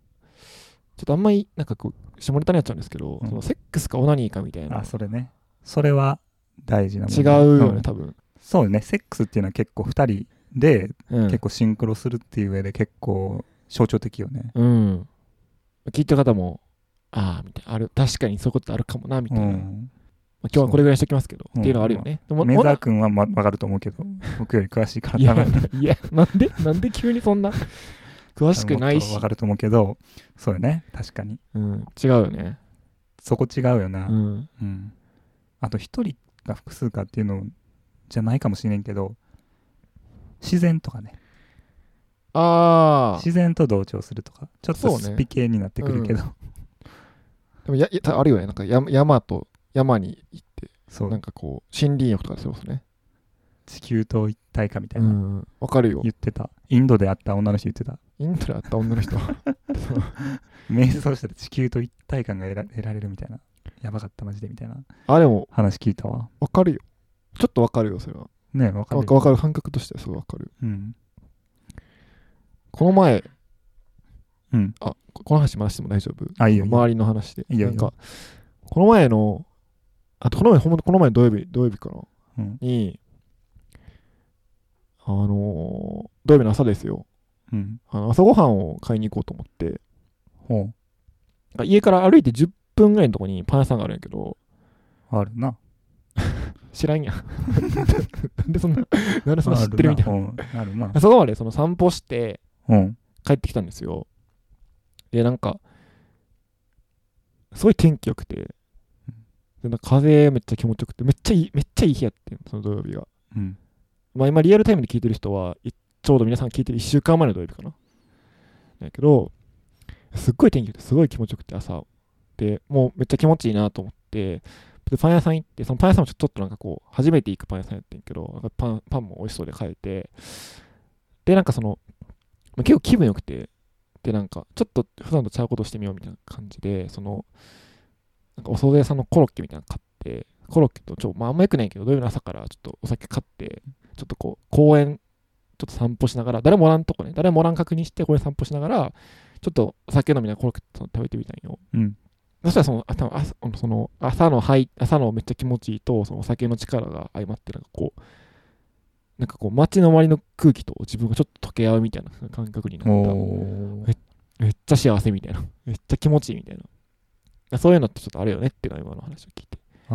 [0.96, 3.28] ちょっとあんまりなんかこう下ネタになっちゃうんですけど、うん。
[3.28, 4.78] そのセックスかオナニーかみたいな。
[4.78, 5.30] あそれね。
[5.62, 6.18] それは
[6.64, 7.16] 大事なもの。
[7.16, 8.80] 違うよね、ん多分、そうね。
[8.80, 14.52] セックスっていうのは結構2人でうん、結構シンクロするっていう上で結構象徴的よね。
[14.54, 15.09] うん。
[15.90, 16.61] 聞いた方も
[17.11, 17.74] ああみたいな。
[17.74, 19.90] ある確かにそういうことあるかもなみたいな、まあ、うん
[20.44, 21.59] 今日はこれぐらいにしときますけど、う。
[21.59, 24.04] んっていうのはあるよね、でもメザーオナ君はま分かると思うけど
[24.38, 25.35] 僕より詳しいからいや
[25.80, 27.50] いやなんでなんで急にそんな
[28.35, 29.12] 詳しくないし。
[29.12, 29.97] 分かると思うけど
[30.37, 30.85] そうよね。
[30.92, 31.38] 確かに。
[31.55, 32.59] うん、違うよね。
[33.23, 34.49] そこ違うよな、うん。
[34.61, 34.92] うん、
[35.61, 37.47] あと一人が複数かっていうの
[38.09, 39.14] じゃないかもしれんけど
[40.42, 41.14] 自然とかね。
[42.35, 44.49] ああ自然と同調するとか。
[44.61, 46.23] ちょっとスピ系になってくるけど。
[47.64, 48.47] でもややあるよね。
[48.47, 51.11] なんか山山と山に行ってそう。
[51.11, 52.83] なんかこう森林浴とかそうですね。
[53.66, 55.49] 地球と一体化みたういな、ん。
[55.61, 56.01] わかるよ。
[56.03, 56.51] 言ってた。
[56.68, 59.16] インドで会った女の人言ってたインドで会った女の人
[60.70, 63.40] 瞑想したら地球と一体感が得ら得られるみたいな。
[63.81, 64.77] やばかったマジでみたいな。
[65.07, 66.29] あでも話聞いたわ。
[66.40, 66.81] わかるよ。
[67.38, 68.29] ちょっとわかるよそれは。
[68.55, 70.53] ねわかるわかる感覚としてはすごいわかる。
[70.62, 70.94] うん。
[72.70, 73.24] この前
[74.53, 74.74] うん。
[74.81, 76.27] あここの話回しても大丈夫？
[76.38, 77.46] あいいよ周りの話で。
[77.50, 77.68] いいよ。
[77.68, 77.92] なんか
[78.64, 79.44] この前の
[80.20, 82.03] あとこの前ほんまこの前土曜日土曜日かな？
[82.38, 82.59] うん。
[82.61, 83.00] に
[85.05, 87.07] あのー土曜日の朝ですよ
[87.54, 87.80] うん。
[87.88, 89.80] あの朝ごはんを買いに行こうと思って。
[90.48, 90.70] ほ
[91.64, 94.36] 家から歩いて10分ぐらいのとこにパン屋さんがあるんやけど。
[95.12, 95.56] うあるな。
[96.72, 97.14] 知らんやん。
[97.14, 97.22] な
[98.48, 98.86] んでそんな
[99.24, 100.32] なんでそんな知ってるみたいな。
[100.60, 101.00] あるな。
[101.00, 102.98] そこまでその散歩してうん。
[103.24, 104.06] 帰ってきたんですよ。
[105.12, 105.60] でなんか
[107.52, 108.54] すごい天気良くて。
[109.62, 109.78] でなん。
[109.78, 113.06] か風めっちゃ気持ちよくてめっちゃいいめっちゃいい日やってんその土曜日が。
[113.36, 113.56] うん。
[114.14, 115.72] まあ今リアルタイムで聞いてる人はい
[116.04, 117.74] ちょうど皆さん聞いてる1週間前の土曜日かな。
[118.80, 119.32] だけど
[120.14, 121.82] すっごい天気良くてすごい気持ちよくて朝。
[122.36, 124.42] でもうめっちゃ気持ちいいなと思って。
[124.90, 130.10] でパン屋さん行ってそのパン屋さんもちょっとなんかこう初めて行くパン屋さんやってんけどなんかパンパンも美味しそうで買えて。
[131.24, 131.78] でなんかその
[132.58, 133.48] 結構気分良くて。
[134.02, 137.24] でなんかちょっと普段とちゃうことしてみようみたいな感じでその
[138.36, 143.62] なんかお惣菜屋さんのコロッケみたいなの買ってコロッケとちょ、まあ、あんまよくないけど土曜日の朝からちょっとお酒買って
[143.96, 145.00] ちょっとこう公園
[145.58, 147.12] ちょっと散歩しながら誰もおらんとこね。
[147.14, 148.92] 誰もおらん確認して公園散歩しながら
[149.40, 151.58] ちょっとお酒飲みながらコロッケ食べてみたんよ。
[151.72, 151.96] うん。
[152.44, 158.00] そしたらそのあ多分朝その朝のはい朝のめっちゃ気持ちいいとそのお酒の力が相まってなんかこう
[159.18, 163.94] なんかこう街の周りの空気と自分がちょっと溶け合うみたいな感覚になった。
[164.40, 165.44] めっちゃ幸せみたいな。
[165.64, 166.58] めっちゃ気持ちいいみたい
[167.50, 167.58] な。
[167.58, 169.58] そういうのってちょっとあるよねっていうのは今の話を聞いて。
[169.88, 169.94] あ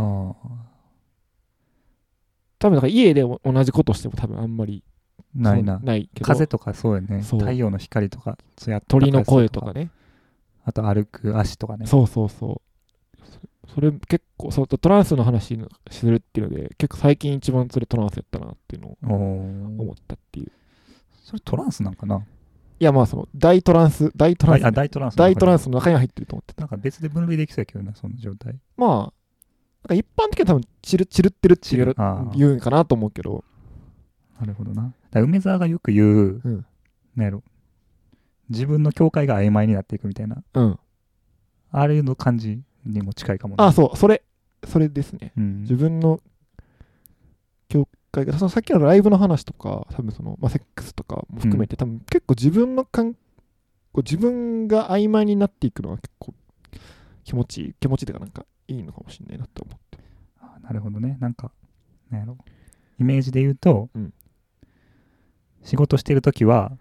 [2.59, 4.98] 多分だから家で同じことしても多分あんまりあ
[5.35, 5.79] ないな。
[5.79, 6.25] ないけど。
[6.25, 7.23] 風とかそうやね。
[7.23, 7.39] そう。
[7.39, 9.89] 太陽の光とかそう鳥の声とかかね。
[10.65, 11.85] あと歩く足とかね。
[11.85, 12.61] そうそうそ
[13.17, 13.25] う。
[13.67, 20.51] そそれ結構そうトランスの話のするっていうので結構最近一番それトランスやったなっていうのを思ったっていう。
[21.23, 22.17] それトランスなんかな？
[22.17, 26.61] いやまあその大トランス大トランス、あ大トランス大トランススの中には入ってると思ってた。
[26.61, 28.55] なんか別で分類できそうやけどなその状態。
[28.77, 29.09] まあなん
[29.89, 32.37] か一般的には多分チルチルってるって言うあー。
[32.37, 33.43] 言うんかなと思うけど。
[34.39, 36.65] なるほどな梅沢がよく言う、うん。
[37.15, 37.43] なんやろ。
[38.49, 40.43] 自分の境界が曖昧になっていくみたいな。
[40.53, 40.79] うん。
[41.71, 44.23] あれの感じにも近いかもなあそうそれ
[44.67, 45.33] それですね。
[45.37, 45.61] うん。
[45.61, 46.19] 自分の
[47.69, 53.19] 境界がそのさっきのライブの話とか多分その、まあ、セックスとかも含めて、多分結構自分の感こ
[53.95, 56.33] う自分が曖昧になっていくのは結構
[57.23, 59.97] 気持ちいい気持ちいいというかなんかいいのかもしれないなって思って。
[60.41, 61.17] あなるほどね。
[61.19, 61.51] なんか
[62.09, 62.37] なんやろ。
[62.99, 64.13] イメージで言うと、うん
[65.63, 66.71] 仕事してる時は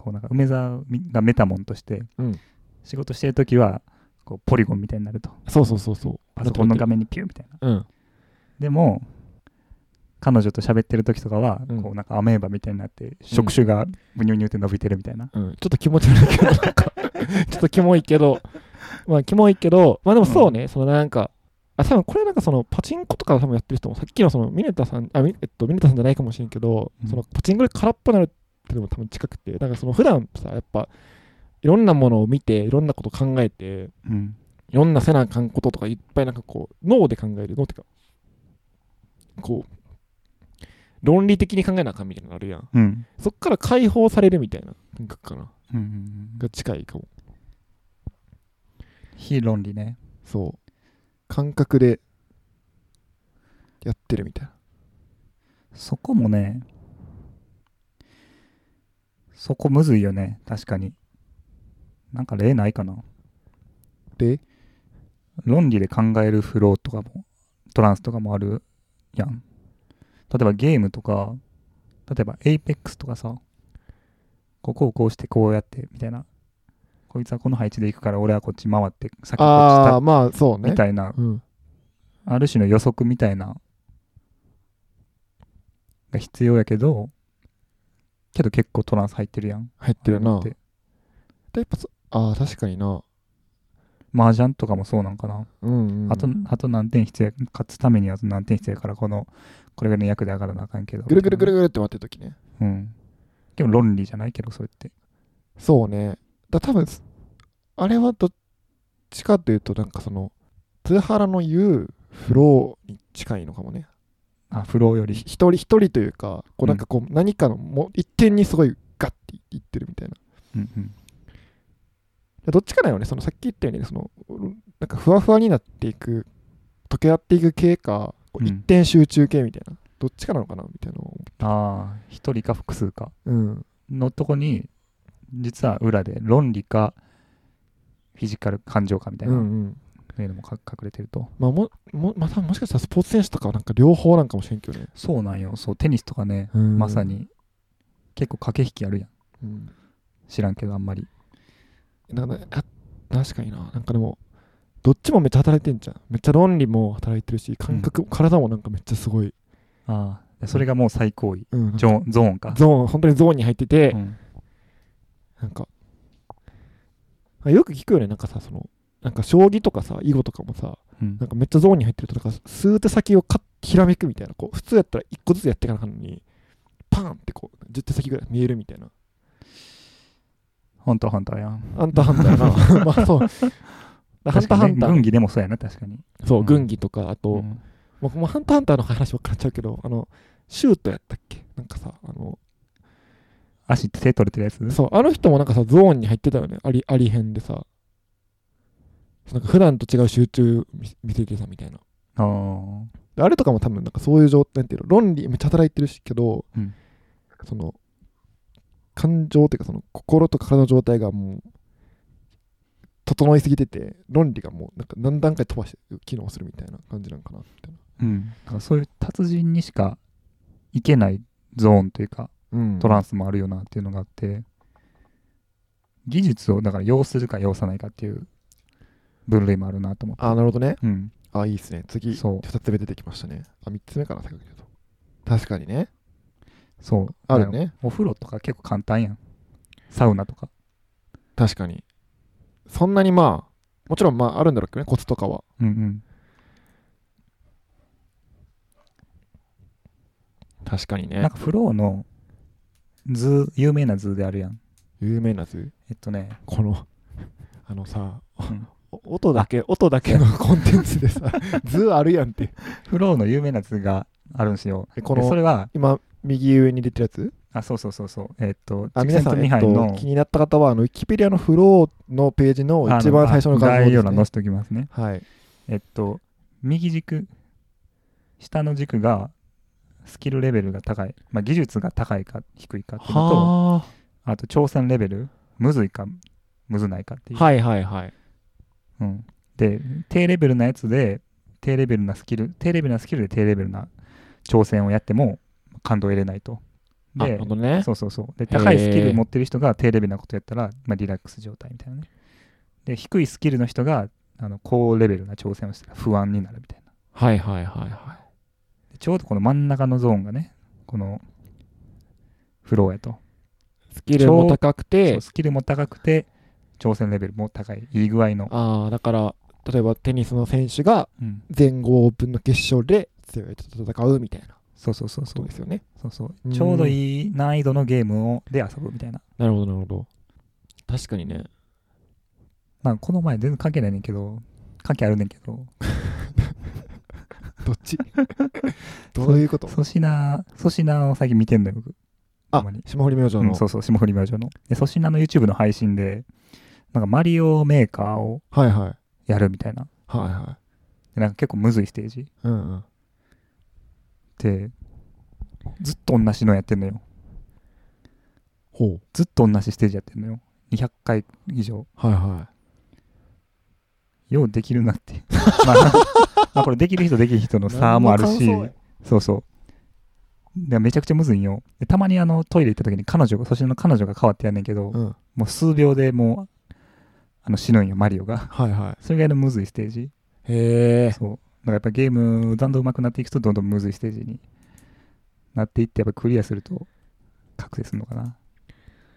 [0.00, 0.80] こうなんか梅沢
[1.12, 2.40] がメタモンとして、うん。
[2.82, 3.82] 仕事してる時は
[4.24, 5.30] こうポリゴンみたいになると。
[5.48, 6.20] そうそうそうそう。
[6.34, 7.68] パソコンの画面にピューみたいな。
[7.68, 7.86] うん。
[8.58, 9.02] でも
[10.20, 11.82] 彼女と喋ってる時とかは、うん。
[11.82, 16.92] こうなんかアメーバみたいになって触手がブニュブニュって伸びてるみたいな、うん、ちょっと気持ち悪いけど、なんか、
[17.50, 18.40] ちょっとキモいけど、
[19.06, 21.30] まあ、キモいけど、まあでもそうね、そのなんか、
[21.80, 28.28] あ、多分これなんかそのパチンコとか多分やってる人も、さっきのそのミネタさん、あ、みえっと、ミネタさんじゃないかもしれんけど、うんそのパチンコで空っぽになるっ
[28.68, 30.88] ていうのも多分近くて、なんかその普段さ、やっぱ、
[31.62, 34.36] いろんなものを見て、いろんなこと考えて、うん
[34.72, 37.84] いろんなせなあかんこととかいっぱいなんかこう、脳で考える、脳っていうか、
[39.42, 40.66] こう、
[41.02, 42.68] 論理的に考えなあかんみたいなのあるやん。
[42.72, 45.50] うんそっから解放されるみたいな感覚かな。
[45.74, 47.08] うんうんが近いかも。
[49.16, 50.59] 非論理ねそう。
[51.30, 52.00] 感覚で
[53.84, 54.52] やってるみたいな。
[55.72, 56.60] そこもね
[59.32, 60.92] そこむずいよね確かに。
[62.12, 62.96] なんか例ないかな？
[64.18, 64.40] で、
[65.44, 67.24] 論理で考えるフローとかも
[67.72, 68.64] トランスとかもある
[69.14, 69.44] やん。
[70.30, 71.32] 例えばゲームとか
[72.08, 73.36] 例えば APEX とかさ
[74.62, 76.26] ここをこうしてこうやってみたいな
[77.10, 80.62] こいつはこの配置で行くから俺はこっち回って先こっああ、ちまあそうね。
[80.62, 81.42] たみたいなうん。
[82.24, 83.56] ある種の予測みたいな
[86.12, 87.10] が必要やけど
[88.32, 90.38] けど結構トランス入ってるやん入ってるな。
[90.38, 90.56] でで
[91.56, 93.02] やっぱそああ、確かにな。
[94.14, 96.12] 麻雀とかもそうなんかな、うん、うん。
[96.12, 99.26] あとあと何点必要や勝つためには何点必要やからこの
[99.74, 102.36] これぐらいの役で上がらなあかんけどぐるぐるぐるぐるって回ってる時ね。
[102.60, 102.94] うん
[103.56, 104.92] でも論理じゃないけどそれって
[105.58, 106.18] そうね。
[106.50, 106.86] だ多分
[107.76, 108.30] あれはどっ
[109.10, 110.32] ちかというと、なんかその、
[110.84, 113.86] 津原の言うフローに近いのかもね。
[114.50, 115.14] あフローより。
[115.14, 120.14] ひ一人一人というか、こうなんかこう何かのもう一点にすごいガッていってるみたいな。
[120.56, 120.94] うんうん。
[122.50, 124.10] どっちかだよね、そのさっき言ったように、その
[124.80, 126.26] なんかふわふわになっていく、
[126.88, 128.48] 溶け合っていく系か、こううん。
[128.48, 133.12] 一点集中系みたいな、どっちかなのかなみたいなああ一人か複数か。
[133.24, 134.68] うん、のとこに
[135.34, 136.94] 実は裏で論理か
[138.14, 139.76] フィジカル感情かみたいな、うんうん。
[140.14, 141.28] そういうのもか隠れてると。
[141.38, 144.86] まあも、もまたもしかしたらスポーツ選手とかはなんか両方なんかもしれんけどね。
[144.94, 145.56] そうなんよ。
[145.56, 146.78] そうテニスとかね、うん。
[146.78, 147.02] まさ。
[147.02, 147.28] に。
[148.14, 149.08] 結構駆け引きあるやん。
[149.42, 149.70] うん、
[150.28, 151.06] 知らんけどあんまり。
[152.10, 152.64] なんか
[153.08, 154.18] 確かにな、なんかでも、
[154.82, 156.00] どっちもめっちゃ働いてんじゃん。
[156.10, 159.32] めっちゃ論理も働いてるし、感覚、体もなんかめっちゃすごい。
[159.86, 161.46] ああそれがもう最高位。
[161.52, 162.54] うん、ゾーンゾーンか。
[162.56, 164.16] ゾーン、本当にゾーンに入ってて、うん
[165.40, 165.68] なんか、
[167.44, 168.68] あよく聞くよね、なんかさ、その、
[169.02, 171.16] なんか将棋とかさ、囲碁とかもさ、うん。
[171.18, 176.22] なんかめっちゃゾーンに入ってると、なんかスーッて先をかひらめくみたいな、こう、普通やったら一個ずつやっていかなあかんのに、
[176.90, 178.90] パーンってこう、10手先ぐらい見えるみたいな。
[180.84, 181.58] ハンターハンターやん。
[181.76, 182.36] ハンターハンターや
[182.78, 182.84] な。
[182.84, 183.18] まあそう。
[183.18, 185.98] ハンターハンター、軍技でもそうやな確かに。
[186.26, 187.60] そう、うん軍技とか、あと、うん。
[188.00, 190.08] もうもうハンターハンターの話ばっかりっちゃうけど、あの、
[190.48, 191.44] シュートやったっけ？
[191.56, 192.38] なんかさ、あの、
[193.70, 196.58] 足って手取れてるやつそう、あの人もなんかさ、ゾーンに入ってたよね。
[196.62, 197.66] あり、ありへんでさ。
[199.32, 201.78] なんか普段と違う集中見見せてさ、みたいな。
[202.16, 206.74] ああれとかも多分なんかそういう状態っていうの、論理めっちゃ働いてるしけど、うん
[207.44, 207.74] その、
[208.94, 211.42] 感情っていうかその心と体の状態がもう、
[213.04, 217.78] 整いすぎてて、論理がもうなんか何段階飛ばして機能するみたいな感じなんかな、みたいな。
[218.02, 219.96] うんだからそういう達人にしか
[220.72, 221.20] いけない
[221.56, 222.30] ゾーンというかうん
[222.80, 224.42] トランスもあるよなっていうのがあって、
[226.06, 228.26] 技術をだから要するか要さないかっていう
[229.28, 230.22] 分類もあるなと思って。
[230.24, 230.76] あ、なるほどね。
[230.82, 231.12] うん。
[231.32, 231.84] あ、いいっすね。
[231.86, 233.44] 次、そう2つ目出てきましたね。
[233.64, 234.64] あ、3つ目かな、先ほど言うと。
[235.24, 235.88] 確かにね。
[236.80, 237.14] そう。
[237.28, 237.72] あるね。
[237.82, 239.18] お風呂とか結構簡単やん。
[239.90, 240.48] サウナとか。
[241.36, 241.84] 確かに。
[242.66, 243.50] そんなにまあ、
[243.88, 245.44] もちろんまああるんだろうけどね、コツとかは。
[245.60, 246.02] うんうん。
[250.64, 251.30] 確かにねなん。
[251.30, 252.04] かフローの
[253.08, 254.60] 図、有名な図であるやん。
[255.00, 255.70] 有名な図？
[255.90, 256.86] えっとね、この、
[257.66, 261.30] あのさ、うんお音だけ、音だけのコンテンツでさ、
[261.64, 262.52] 図あるやんって。
[262.88, 264.88] フローの有名な図があるんですよ。
[264.96, 267.32] でこのでそれは、今、右上に出てるやつ？
[267.52, 268.28] あ、そうそうそうそう。
[268.38, 274.02] えっと、あ、皆さん、えっと、気になった方は、あの、ウィキペディアのフローのページの一番最初の画像概要。
[274.02, 274.88] 載せておきますね。
[274.90, 275.22] はい。
[275.68, 276.20] えっと、
[276.62, 277.26] 右軸、
[278.40, 279.30] 下の軸が
[280.10, 283.84] スキルレベルが高い、まあ、技術が高いか低いかっていうのと、は
[284.24, 286.04] あと挑戦レベル、むずいか
[286.68, 287.38] むずないかっていう。
[287.40, 287.44] あ。
[287.44, 288.12] はいはいはい。
[289.00, 289.24] うん、
[289.56, 291.20] で、低レベルなやつで、
[291.60, 293.88] 低レベルなスキル、低レベルなスキルで低レベルな
[294.44, 295.38] 挑戦をやっても
[295.82, 296.60] 感動を得れないと。
[297.16, 297.82] でなるほ、どね。
[297.82, 298.38] そうそうそう。
[298.38, 302.02] で、高いスキル持ってる人が低レベルなことやったら、まあ、リラックス状態みたいなね。
[302.84, 308.19] で低いスキルの人があの高レベルな挑戦をして不安になるみたいなはいはいはいはで
[309.00, 310.54] ちょうどこの真ん中のゾーンがね
[310.86, 311.20] この
[312.62, 313.10] フローやと。
[313.10, 313.94] い。
[313.94, 316.26] スキルも高くそてう、スキルも高くて
[316.78, 317.88] 挑戦レベルも高い。
[317.92, 319.34] いい具合の、ああ、だから、
[319.64, 324.56] 例えばテニスの選手がうん、全豪オープンの決勝で強い人と戦うみたいな。
[324.76, 325.42] そうそうそうこそう。
[325.42, 325.82] とですよね。
[326.00, 326.34] そうそう。
[326.44, 329.20] うんちょうどいい難易度のゲームをで遊ぶみたいな。
[329.38, 330.06] なるほどなるほど。
[330.86, 331.44] 確かにね。
[332.82, 334.38] まあこの前全然関係ないねんけど。
[334.82, 335.66] 関係あるねんけど
[337.70, 337.96] どっち？
[339.14, 339.68] どういうこと？
[339.68, 341.94] 粗品粗品を最近見てんのよ僕。
[342.50, 343.42] たあ霜降り明星の。
[343.42, 344.50] うん、そうそう霜降り明星の。
[344.68, 346.24] で粗品の YouTube の配信で
[346.92, 348.96] なんかマリオメーカーをはいは
[349.28, 349.30] い。
[349.30, 349.86] やるみたいな。
[350.08, 350.58] はいは
[351.14, 351.14] い。
[351.14, 352.26] でなんか結構むずいステージ。
[352.42, 352.84] うんうん。
[354.38, 354.70] で
[355.80, 357.00] ずっと同じのやってんのよ。
[358.72, 359.00] ほう。
[359.12, 360.40] ずっと同じステージやってんのよ。
[360.72, 361.86] 200回以上。
[361.94, 362.48] はいは
[364.28, 365.22] ようできるなって。
[365.66, 368.50] まあ まあこれできる人できる人の差もあるし
[369.04, 369.44] そうそ
[370.56, 374.94] うでめちゃくちゃむずいんよでたまにあのトイレ行った時に彼女がそしての彼女が変わってやんねんけど、い。
[374.94, 375.16] うん。
[375.36, 376.74] もう数秒でもう
[377.42, 380.04] あの死ぬんよマリオがはいはそれぐらいのむずいステージい。
[380.04, 381.12] へえ。
[381.12, 384.40] そうだからやっぱゲームだんだん上手くなっていくとどんどんむずいステージに
[385.54, 386.86] なっていってやっぱクリアすると
[387.56, 388.36] 覚醒するのかな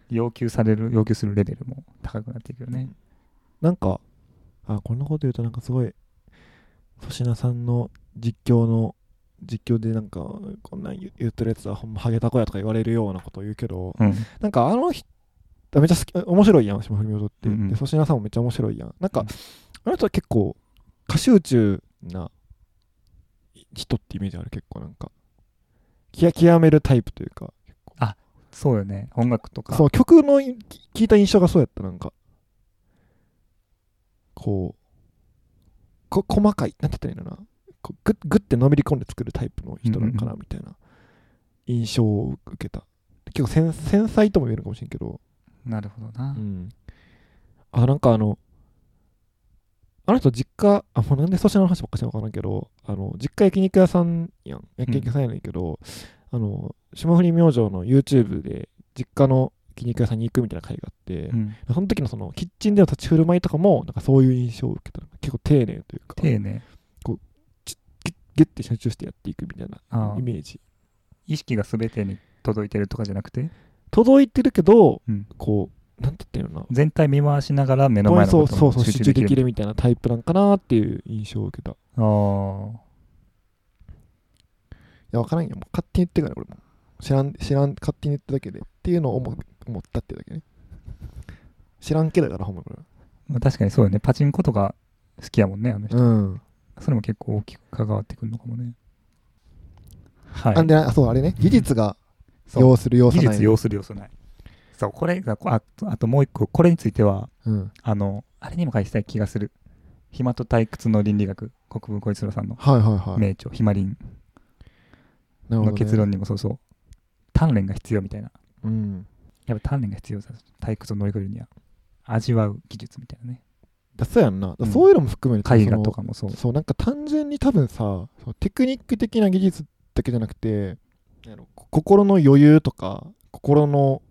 [0.10, 2.90] 要求される要求するレベルも高くなっていくよね
[3.62, 4.02] なんか、
[4.68, 5.94] あ、こんなこと言うとなんかすごい、
[7.04, 8.96] 粗品さんの実況の、
[9.42, 10.22] 実況でなんか、
[10.62, 15.08] こんなん言言ってるやつはほんまハゲタコやとか言われるようなことを言うけど、うんなんかあの人、
[15.76, 17.50] めっちゃ好き、面白いやん、霜降り明星って。
[17.50, 18.96] うんうんで、粗品さんもめっちゃ面白いやん。
[19.00, 19.28] なんか、うん
[19.86, 20.56] あの人は結構、
[21.10, 22.32] 歌集中な
[23.74, 25.12] 人ってイメージある、結構なんか。
[26.14, 27.54] 極めるタイプというか、
[28.54, 30.58] そうよね音楽とかそう、曲のい
[30.94, 32.14] 聞いた印象がそうやった、なんか。
[34.36, 34.83] こう、
[36.22, 37.48] こ細かい、なんて言ったらいいのかな？
[37.82, 40.76] こうグッグッてのめり込んで作るタイプの人なのかな、うんみたいな
[41.66, 42.86] 印象を受けた。
[43.34, 45.20] 結構繊繊細とも言えるかもしれんけど、
[45.66, 46.70] なるほどな、うん。
[47.72, 48.38] あ、なんかあの、
[50.06, 54.68] あの人実家、あ、もうなんで粗品の話ばっかりしてんのかわからんけど、あの、実家焼肉屋さんやん。
[54.78, 55.80] 焼肉屋さんやねんけど、
[56.32, 65.06] あの、霜降り明星の YouTube で実家の焼肉屋さんに行くみたいな回があって、うん、その時のそのキッチンでの立ち振る舞いとかも、なんかそういう印象を受けた。
[65.20, 66.62] 結構丁寧というか、丁寧
[67.06, 70.60] ギュッギュッて集中してやっていくみたいなイメージ。
[71.28, 73.50] 意識が全てに届いてるとかじゃなくて、
[73.92, 76.68] 届いてるけど、うん、こう、なんて言ったんやろな。
[76.72, 81.72] 全体見回しながら目の前のことそうそう、に集中できるみたいなタイプなんかなっていう印象を受けた。
[81.72, 82.84] いああ
[85.12, 85.56] や、わからんよ。
[85.56, 86.58] もう勝手に言ってから、俺も。
[87.00, 88.60] 知らん、知らん、勝手に言っただけで。
[88.60, 90.42] っていうのを思う思ったってだけね。
[91.80, 92.64] 知らんけだから、ほんま
[93.38, 94.00] あ確かにそうよね。
[94.00, 94.76] パチンコとか
[95.22, 96.42] 好きやもんねあの人、うん。
[96.80, 98.74] それも結構大きく関わってくるのかもね。
[100.32, 100.56] はい。
[100.56, 101.98] あんで、あそう、あれね、技術が
[102.48, 102.64] そう。
[102.64, 103.26] 要する要素ない。
[103.28, 104.10] 技術要する要素ない。
[104.78, 106.48] そうこれがあとあともう一個。
[106.48, 107.72] これについてはうん。
[107.82, 109.52] あのあれにも返したい気がする。
[110.12, 111.52] 暇と退屈の倫理学。
[111.70, 113.20] 国分光一郎さんのはいはいはい。
[113.20, 113.98] 名著「ひまりん」
[115.50, 115.66] なるほど、ね。
[115.72, 116.60] の結論にもそうそう。
[117.34, 118.32] 鍛錬が必要みたいな。
[118.64, 119.08] うん。
[119.46, 120.30] やっぱ鍛錬が必要だ
[120.62, 121.48] 退屈を乗り越えるには
[122.06, 123.42] 味わう技術みたいなね
[123.96, 124.48] だそうやんな。
[124.48, 130.80] だうんそういうのも含めると絵画とかもそうそう、なんか単純に多分さ、そのテクニック的な技術だけじゃなくて、
[131.70, 134.02] 心の余裕とか、心の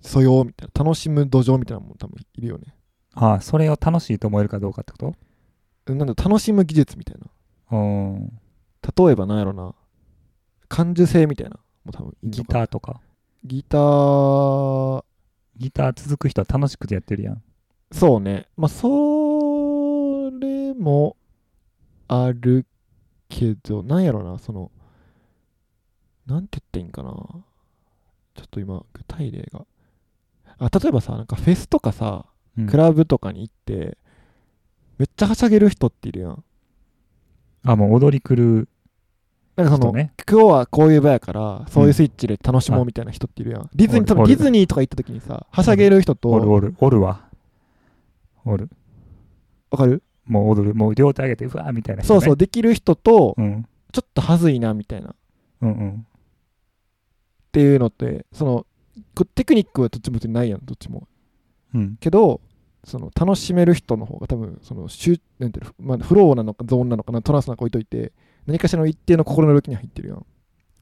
[0.00, 2.74] 素養みたいな、楽しむ土壌みたいなのも多分いるよね。
[3.12, 5.14] ああそれを楽しいと思えるかどうかってこと？
[5.92, 7.16] うんなんだ楽しむ技術みたい
[7.70, 7.78] な。
[7.78, 8.40] うん
[8.96, 9.74] 例えばなんやろな、
[10.68, 11.56] 感受性みたいな。
[11.84, 13.02] もう多分ギターとか？
[13.44, 15.04] ギター、
[15.56, 17.42] ギター続く人は楽しくてやってるやん
[17.92, 18.46] そうね。
[18.56, 21.16] まあ、それも
[22.08, 22.66] ある
[23.28, 24.70] けど、なんやろな、その、
[26.26, 27.10] なんて言っていいんかな。
[27.10, 29.66] ちょっと今、具体例が。
[30.58, 32.26] あ、例えばさ、なんかフェスとかさ、
[32.58, 33.96] うんクラブとかに行って、
[34.98, 36.44] めっちゃはしゃげる人っているやん。
[37.64, 38.68] あもう踊り狂う
[39.56, 40.12] なんかその、人ね。
[40.28, 43.70] 今日はこういう場やから、そういうスイッチで楽しもうみたいな人っているやん。
[43.74, 47.24] ディズニー、多分ディズニーとか行った時にさ、はしゃげる人と、おるおるおるわ。
[48.44, 48.68] おる。
[49.70, 50.02] わかる？
[50.26, 50.74] もう踊る。
[50.74, 52.20] もう両手上げてうわーみたいな人ね。
[52.20, 53.66] そうそう、できる人と、うん。
[53.92, 55.14] ちょっとはずいなみたいな。
[55.62, 56.06] うんうん。
[57.50, 58.64] っていうのってその
[59.16, 61.08] こテクニックはどっちもないやんどっちも。
[61.74, 61.96] うん。
[61.98, 62.40] けど
[62.84, 68.12] その楽しめる人の方が多分そのシュなんていうの、まあ、フローなのかゾーンなのかなトランスなんか置いといて
[68.46, 70.26] 何かしらの一定の心の動きに入ってるやん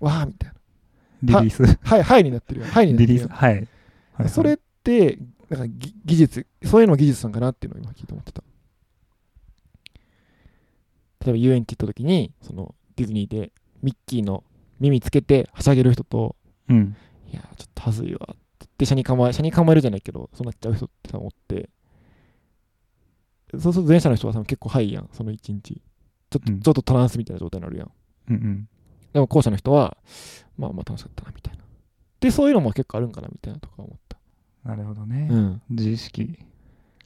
[0.01, 1.41] わーみたいな。
[1.41, 1.79] リリース。
[1.83, 3.41] はいはいになってるやんはいになってるやんリリース。
[3.41, 3.55] はい。
[3.55, 3.69] はい
[4.15, 4.29] はい。
[4.29, 5.19] それって
[5.51, 8.43] なんかぎ技術そういうのも技術なんかなっていうのを今聞いて思ってた。
[11.25, 13.53] 例えば遊園地行った時にそのディズニーで
[13.83, 14.45] ミッキーの
[14.81, 16.37] 耳つけてはしゃげる人と
[16.69, 16.97] うん。
[17.31, 21.69] いやちょっとはずいわって言って車に構え車に構えるじゃないけどそうなっちゃう人って多分おって。
[23.59, 25.81] そうすると前者の人は結構ハイやんその一日
[26.31, 26.61] ちょっと、うん。
[26.61, 27.91] ちょっとトランスみたいな状態になるやん。
[28.31, 28.69] うんうん。
[29.13, 29.97] でも後者の人は
[30.57, 31.65] まあまあ楽しかったなみたいな。
[32.21, 34.19] でそういうのも結構あるんかなみたいなとか思った。
[34.65, 35.63] なるほどね、うん。
[35.71, 36.39] 自意識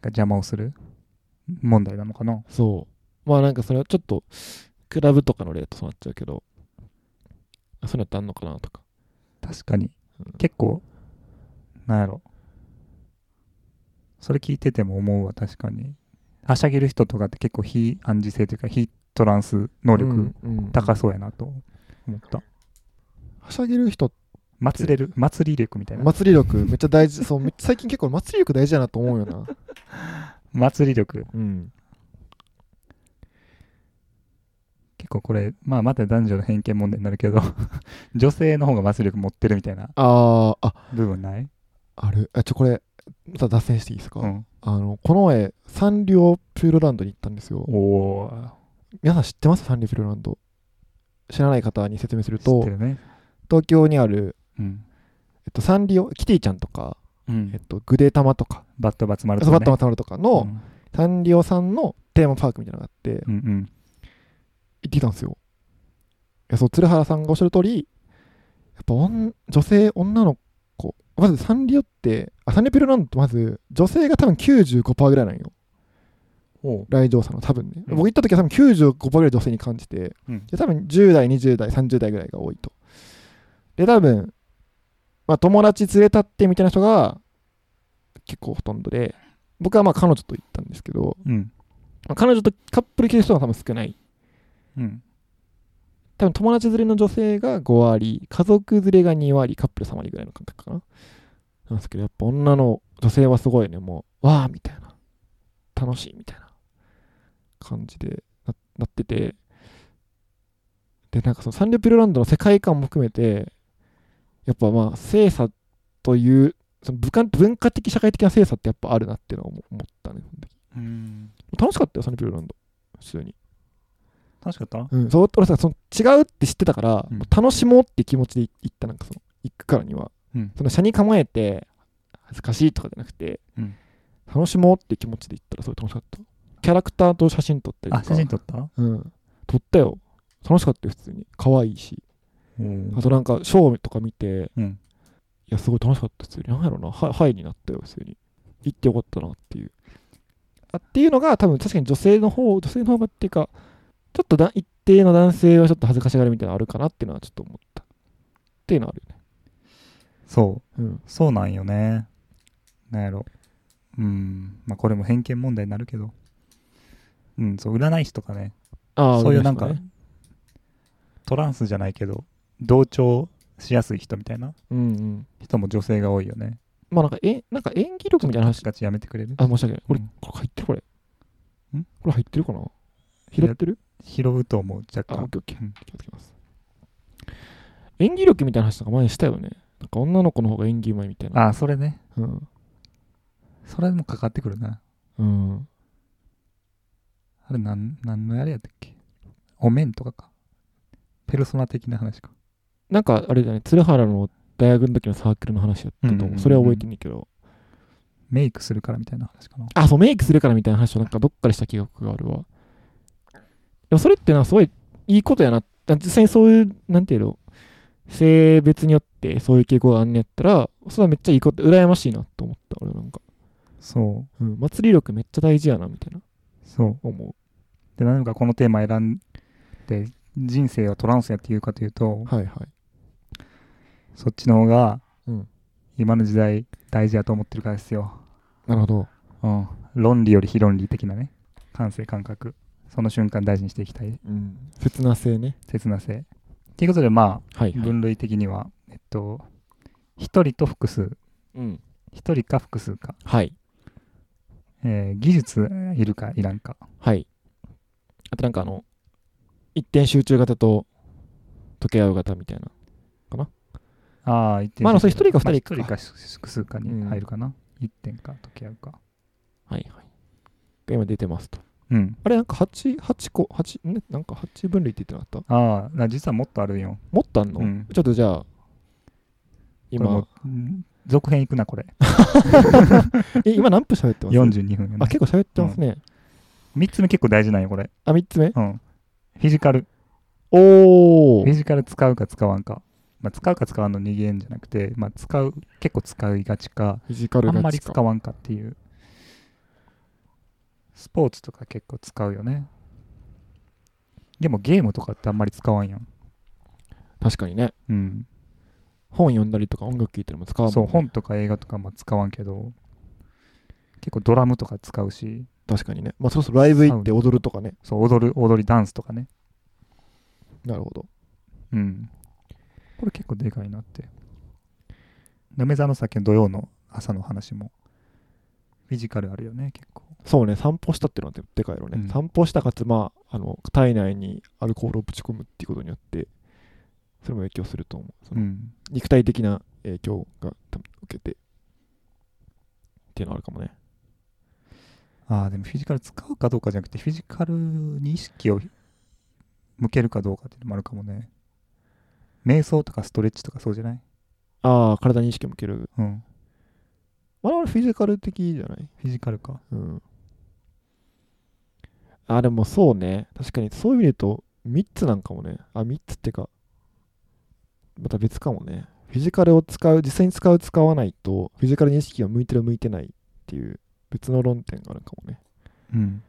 [0.01, 0.75] が邪魔をする？
[1.61, 2.43] 問題なのかな？
[2.49, 2.89] そ
[3.27, 3.31] う。
[3.31, 4.25] まあなんかそれはちょっと
[4.89, 6.43] クラブとかの例だとそうなっちゃうけど
[7.81, 8.81] あそういうのってあんのかなとか。
[9.41, 9.91] 確かに。
[10.25, 10.33] うん。
[10.39, 10.83] 結構
[11.87, 12.23] なんやろ。
[14.19, 15.95] それ聞いてても思うわ確かに。
[16.45, 21.53] はしゃげる人とかって結構非暗示性というか非トランス能力うんうん高そうやなと
[22.07, 22.43] 思った。
[23.41, 24.13] はしゃげる人
[24.61, 25.13] 祭れる？
[25.17, 26.05] 祭り力みたいな。
[26.05, 27.25] 祭り力めっちゃ大事。
[27.25, 29.45] そう最近結構祭り力大事だなと思うよな。
[30.53, 31.25] 祭り力。
[31.35, 31.73] うん。
[34.99, 37.43] 結構これまあまた男女の偏見問題になるけど
[38.15, 40.75] 女性の方が祭り力持ってるみたいなあーあ。
[40.95, 41.49] 部分ない？
[41.97, 42.31] ある。
[42.33, 42.81] あちょこれ
[43.29, 44.47] また脱線していいですか、うん。
[44.61, 47.59] あのこの前サンリオプールランドに行ったんですよ。
[47.69, 48.62] おお
[49.01, 49.65] 皆さん知ってます？
[49.65, 50.39] サンリオプールランド。
[51.31, 52.99] 知らない方に説明するとね。
[53.49, 54.85] 東京にある、うん、
[55.47, 56.97] えっと、サンリオキティちゃんとか、
[57.29, 57.51] うん。
[57.55, 60.61] えっと、グデタマとか、バットバツ丸とサか、ね、バットマタマルとかの、うん。
[60.95, 63.71] サンリオさんのテーマパークみたいなのがあって、うんうん。
[64.83, 65.39] 行ってきたんですよ。
[66.51, 67.89] いやそう鶴原さんがおっしゃる通り、
[68.75, 70.37] やっぱ女性、女の
[70.77, 75.53] 子、まずサンリオって、あサンリオピルランドってまず女性が多分95%ぐらいなんよ、
[76.89, 77.85] 来場者の多分ね。
[77.89, 82.73] うん僕行った時は多分95%ぐらい女性に感じて、うんで多分10代、20代、30代ぐらいが多いと。
[83.77, 84.33] で、多分、
[85.27, 87.21] まあ、友達連れたってみたいな人が
[88.27, 89.15] 結構ほとんどで、
[89.61, 91.53] 僕はまあ彼女と行ったんですけど、うん
[92.07, 93.97] まあ彼女とカップル来てる人が多分少ない。
[94.77, 95.03] うん
[96.19, 100.83] 多分友達連れの女性が5割、家族連れが2割、カップル3割ぐらいの感覚かな。
[101.71, 104.95] なんですけど、やっぱ女の女性はすごいね、もう、わーみたいな、
[105.75, 106.52] 楽しいみたいな
[107.65, 109.35] 感じでななってて、
[111.11, 113.53] で、なんかそのサンリオピューロランドの世界観も含めて、
[114.47, 115.49] やっぱまあ、性差
[116.03, 120.51] という、その文化文化的、社会的な性差ってやっぱあるなっていうのは思思ったね、その時。
[120.77, 121.31] うん。
[121.59, 122.57] 楽しかったよ、サンリオピューロランド。
[122.99, 123.35] 普通に。
[124.41, 124.89] 楽しかった？
[124.91, 127.19] うん、そう俺さその違うって知ってたから、うん。
[127.21, 130.53] 楽しもうって気持ちで行ったなんかその行くからには、うん。
[130.57, 131.69] その車に構えて
[132.23, 133.77] 恥ずかしいとかじゃなくて、うん。
[134.27, 136.19] 楽しもうって気持ちで行ったらすごい楽しかった
[136.63, 138.01] キャラクターと写真撮ったりとか。
[138.01, 138.69] あ写真撮った？
[138.77, 139.13] うん。
[139.47, 139.99] 撮ったよ。
[140.49, 141.27] 楽しかったよ普通に。
[141.37, 142.03] 可愛いし。
[142.59, 142.95] うん。
[142.97, 144.51] あとなんかショーとか見て。
[144.57, 144.79] うん。
[145.49, 146.45] いやすごい楽しかった普通に。
[146.49, 146.91] なんやろな。
[146.91, 148.17] はハイになったよ普通に。
[148.63, 149.71] 行ってよかったなっていう。
[150.73, 153.51] あっていうのが多分確かに女性の方女性の方がっていうか
[154.15, 157.83] ちょっとだ一定の男性はちょっと恥ずかしがるみたいなのあるかなっていうのはちょっと思った。
[157.83, 157.87] っ
[158.67, 159.21] ていうのはあるよね。
[160.27, 160.83] そう。
[160.83, 161.01] うん。
[161.07, 162.07] そうなんよね。
[162.91, 163.27] なんやろ。
[163.99, 164.61] うん。
[164.67, 166.11] まあこれも偏見問題になるけど
[167.39, 168.53] うんそう占い師とかね。
[168.95, 169.83] ああそういうなんかね。
[171.25, 172.25] トランスじゃないけど
[172.61, 173.29] 同調
[173.59, 175.27] しやすい人みたいなうんうん。
[175.41, 176.59] 人も女性が多いよね。
[176.91, 178.63] まあなんかえなんか演技力みたいな話。
[178.63, 179.35] ガチやめてくれる？
[179.39, 180.11] あ申し訳ないこれ、うん。
[180.21, 180.79] これ入ってるこれ。
[181.79, 181.85] ん？
[181.85, 182.61] これ入ってるかな？
[183.33, 183.79] 拾ってる？
[184.05, 185.21] 拾うと思う若干。
[185.21, 185.63] あオッケーオッケー。
[185.63, 185.73] うん。
[185.87, 186.35] 気をつけます。
[187.99, 189.51] 演技力みたいな話とか前にしたよね。
[189.81, 191.49] なんか女の子の方が演技うまいみたいな。
[191.49, 191.99] あそれね。
[192.17, 192.49] うん。
[193.65, 194.81] それもかかってくるな。
[195.19, 195.69] うん
[197.49, 198.95] あれなんなんのあれやったっけ？
[199.59, 200.31] お面とかか。
[201.27, 202.31] ペルソナ的な話か。
[202.91, 204.29] なんかあれだね鶴原の
[204.59, 207.29] 大学の時のサークルの話やったと思う,、うんうんそれは覚えてんねんけど。
[208.31, 209.67] メイクするからみたいな話かな。
[209.75, 212.45] あそうメイクするからみたいな話をなんかどっかでした記憶があるわ。
[213.35, 213.41] で
[213.91, 214.71] もそれってのはすごい
[215.07, 215.63] いいことやな。
[215.97, 217.39] 実際にそういうなんていうの？
[218.09, 223.21] 性別によってそういう傾向があんねやったらそれはめっちゃいいこと羨ましいなと思った俺なんか、
[223.81, 224.45] そう。
[224.45, 226.21] うん、祭り力めっちゃ大事やなみたいな
[226.77, 226.99] そう。
[227.03, 227.35] 思
[227.97, 229.21] で何かこのテーマ選ん
[229.87, 232.69] で人生をトランスやっていうかというとうはいはい。
[234.17, 235.49] そっちの方がうん。
[235.99, 238.13] 今の時代大事やと思ってるからですよ、
[238.67, 239.07] なるほど。
[239.43, 241.31] うん、論理より非論理的なね
[241.75, 242.55] 感性感覚。
[242.95, 244.19] その瞬間大事にしていきたい。
[244.27, 244.57] うん。
[244.81, 245.57] 切な性ね。
[245.67, 246.25] 切な性。
[246.77, 247.81] ということでまあはいはい。
[247.81, 249.41] 分類的にはえっと
[250.17, 251.11] 一人と複数。
[251.55, 251.81] うん。
[252.13, 253.55] 一人か複数か、はい
[254.85, 256.77] えー技術いるかいらんか。
[256.99, 257.27] はい。
[258.31, 258.85] あとなんかあの
[259.75, 260.87] 一点集中型と
[261.81, 262.71] 溶け合う型みたいな
[264.25, 265.75] ああ、一定まあそれ一人か二人か。
[265.75, 269.01] まあ一人か複数かに入るかな？1点か時合うか。
[269.67, 270.05] はいはい。
[270.89, 271.59] 今出てますと。
[271.91, 272.17] うん。
[272.23, 275.55] あれなんか8、8個、8、ね、なんか8分類って言ってなかった？
[275.55, 276.99] ああな実はもっとあるんよ。
[277.11, 277.89] もっとあんの、うん。
[277.93, 278.47] ちょっとじゃあ、
[279.91, 281.87] 今う、うん続編いくなこれ。
[283.45, 284.97] え今何分喋ってます？42分よね。
[285.01, 285.99] あ、結構喋ってますね。
[286.77, 287.91] 3つ目結構大事なんよこれ。
[288.05, 288.47] あ、3つ目？
[288.55, 288.81] うん。
[289.39, 289.87] フィジカル。
[290.51, 291.45] おー。
[291.45, 292.83] フィジカル使うか使わんか、
[293.21, 298.77] まあ、使うか使わんの逃げんじゃなくて、まあ、使う結構使いがちかフィジカルあんまり使わんかっていう。
[300.95, 302.69] スポーツとか結構使うよね。
[304.39, 306.07] でもゲームとかってあんまり使わんやん
[307.21, 307.73] 確かにね。
[307.89, 308.27] うん
[309.13, 312.73] 本読んだりとか音楽聴いたりも使うもん、ね、そう本とか映画とかも使わんけど
[314.01, 316.15] 結構ドラムとか使うし確かにね。
[316.19, 317.75] まあ、そろそろライブ行って踊るとかね。
[317.85, 319.29] そう踊る踊りダンスとかね
[320.65, 321.07] なるほど。
[321.73, 322.11] うん
[322.99, 324.09] これ結構でかいなって
[325.57, 327.73] 梅沢のさっきの土曜の朝の話も
[328.87, 332.01] フィジカルあるよね結構そうね、散歩したっていうのはででかいよね。
[332.01, 336.29] うん散歩したかつ、まあ、あの体内にアルコールをぶち込むっていうことによって、
[337.23, 338.27] それも影響すると思う。
[338.27, 341.35] そのうん肉体的な影響が多分受けて、っ
[343.15, 343.73] ていうのあるかもね。
[345.29, 348.61] ああでもフィジカル使うかどうかじゃなくてフィジカルに意識を
[349.79, 351.31] 向けるかどうかっていうのもあるかもね
[352.45, 354.01] 瞑想とかストレッチとかそうじゃない？
[354.63, 355.89] ああ、体に意識向ける。
[355.97, 356.23] うん
[357.43, 358.89] まあ、俺フィジカル的じゃない？
[359.01, 360.03] フィジカルかうん。
[362.27, 363.29] あ、でもそうね。
[363.37, 365.59] 確かにそういう意味で言うと、3つなんかもね。
[365.73, 366.49] あ、3つってか、
[368.01, 368.87] また別かもね。
[369.09, 373.09] フィジカルを使う、実際に使う、使わないと、フィジカルに意識が向いてる、向いてないっ
[373.47, 373.79] ていう
[374.11, 375.41] 別の論点があるかもね。
[375.95, 376.23] うん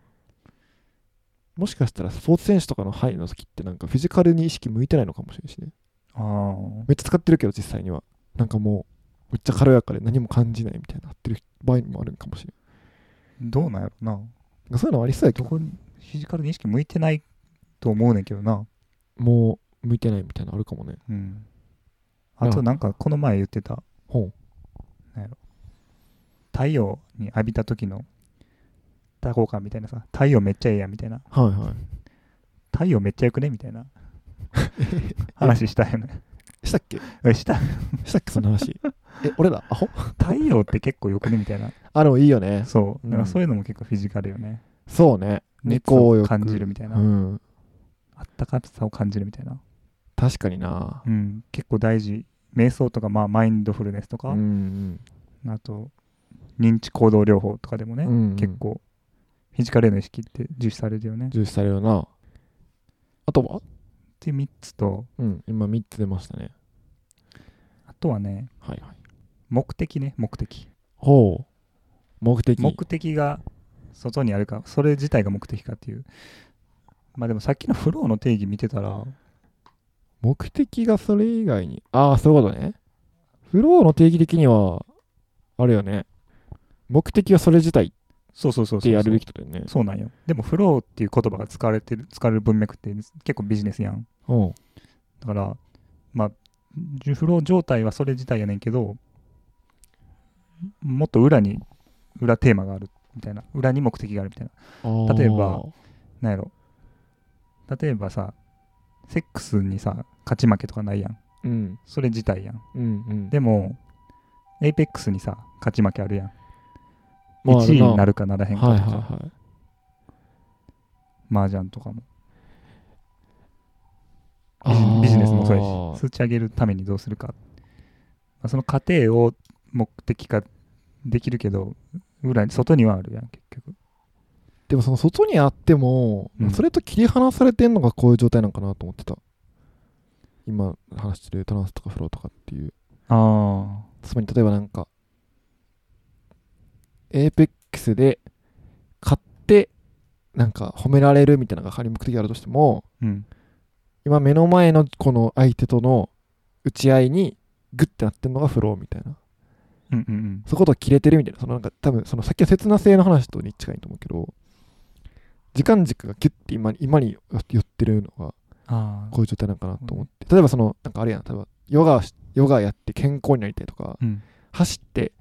[1.56, 5.70] もしかしたらスポーツ選手とかの範囲の時ってなんかフィジカルに意識向いてないのかもしれないしね。
[6.16, 6.56] ああ
[6.88, 8.04] めっちゃ使ってるけど実際には。
[8.36, 8.88] なんかも
[9.30, 12.54] う、めっちゃ軽やかで何も感じないみたいになってる場合もあるんかもしれ
[13.40, 14.20] どうなんやろな
[14.72, 14.80] ない。
[14.80, 17.22] そういうのありそうやけど、どこにフィジカルに意識向いてない
[17.80, 18.66] と思うねんけどな
[19.18, 20.96] もう向いてないみたいなのあるかもね。
[21.08, 21.46] うん
[22.50, 23.82] あとなんかこの前言ってた。
[24.08, 24.34] ほう。
[26.52, 28.06] 太陽に浴びた時の
[29.22, 31.22] 多幸感みたいなさ太陽めっちゃええやんみたいな。
[31.30, 31.74] はいはい。
[32.72, 33.86] 太陽めっちゃよくねみたいな。
[35.36, 36.22] 話したよね。
[36.64, 37.00] したっけ？
[37.26, 37.60] えした。
[38.06, 38.32] したっけ？
[38.32, 38.80] その話。
[39.26, 39.64] え、俺ら？
[39.70, 39.88] アホ？
[40.20, 41.72] 太陽って結構よくねみたいな。
[41.92, 42.64] あ、でもいいよね。
[42.66, 43.08] そう。
[43.08, 44.62] うんだからそういうのも結構フィジカルよね。
[44.88, 45.44] そうね。
[45.64, 46.26] 熱猫をよく。
[46.26, 47.42] を感じるみたいな、うん。
[48.16, 49.60] あったかさを感じるみたいな。
[50.16, 51.02] 確かにな。
[51.06, 51.44] うん。
[51.52, 52.26] 結構大事
[52.56, 55.00] 瞑想とかまあマインドフルネスとか、うん
[55.46, 55.52] うん。
[55.52, 55.90] あと
[56.60, 58.80] 認知行動療法とかでもね、うんうん結構
[59.52, 62.08] フィジカルへの意識って重視されるよね重視されるな。
[63.26, 63.58] あとは？
[63.58, 63.62] っ
[64.20, 66.52] ていう3つとうん、今3つ出ましたね。
[67.86, 68.96] あとはねはいはい。
[69.50, 71.46] 目的ね目的ほう。
[72.20, 72.60] 目的。
[72.60, 73.40] 目的が
[73.94, 76.04] 外にあるかそれ自体が目的かっていう
[77.16, 79.04] まあでもさっきのフローの定義見てたら
[80.24, 81.84] 目的がそれ以外に。
[81.92, 82.74] ああ、そういうことね。
[83.52, 84.86] フローの定義的には、
[85.58, 86.06] あれよね。
[86.90, 87.94] 目的はそれ自体
[88.34, 89.64] そうそうそうそうでやるべきことだよね。
[89.68, 92.94] そうなんよでもフローっていう言葉が使われてる使われる文脈って
[93.24, 94.54] 結構ビジネスやんうん。
[95.20, 95.58] だから
[96.14, 96.32] まあ
[97.16, 98.98] フロー状態はそれ自体やねんけど
[100.82, 101.60] もっと裏に
[102.20, 104.50] 裏テーマがあるみたいな裏に目的があるみたい
[104.84, 105.64] な例えば
[106.22, 106.52] なんやろ
[107.80, 108.34] 例えばさ
[109.10, 111.18] セックスにさ勝ち負けとかないやん。
[111.44, 111.80] うん。
[111.86, 112.62] それ自体やん。
[112.76, 113.06] うん。
[113.08, 113.30] うん。
[113.30, 113.78] でも
[114.62, 116.32] Apex にさ勝ち負けあるやん。
[117.44, 119.32] まあ1位になるるかならへんかはいとか、はいはい。
[121.32, 122.04] 麻雀とかも。
[124.66, 127.34] ビジビジネスもそうやし数値上げるためにどうするか、ま
[128.44, 129.34] あ、その過程を
[129.74, 130.42] 目的化
[131.06, 131.76] できるけど
[132.24, 133.76] 裏に外にはあるやん結局。
[134.70, 136.52] でもその外にあっても、うん。
[136.52, 139.18] それと切り離されてんのがこういう状態なんかなと思ってた。
[140.48, 142.74] 今話してるトランスとかフローとかっていう。
[143.10, 144.88] あつまり例えばなんか、
[147.12, 148.20] エーペックスで
[149.00, 149.70] 買って、
[150.34, 153.26] なんか褒められるみたいなのが仮に目的があるとしても、うん
[154.06, 156.10] 今目の前のこの相手との
[156.66, 157.38] 打ち合いに
[157.72, 159.16] グッてなってるのがフローみたいな。
[159.94, 161.40] うんうんうんそこと切れてるみたいな。
[161.40, 164.34] そのなんか多分そのさっきの切な性の話とに近いと思うけど、
[165.54, 167.18] 時間軸がギュッて今に今に
[167.50, 168.34] 寄ってるのが
[168.68, 168.76] こ
[169.18, 170.26] ういう状態なんかなと思って。
[170.32, 172.02] 例えばその、なんかあれやん、例えばヨガ
[172.34, 174.22] ヨガやって健康になりたいとか、うん。
[174.52, 175.12] 走って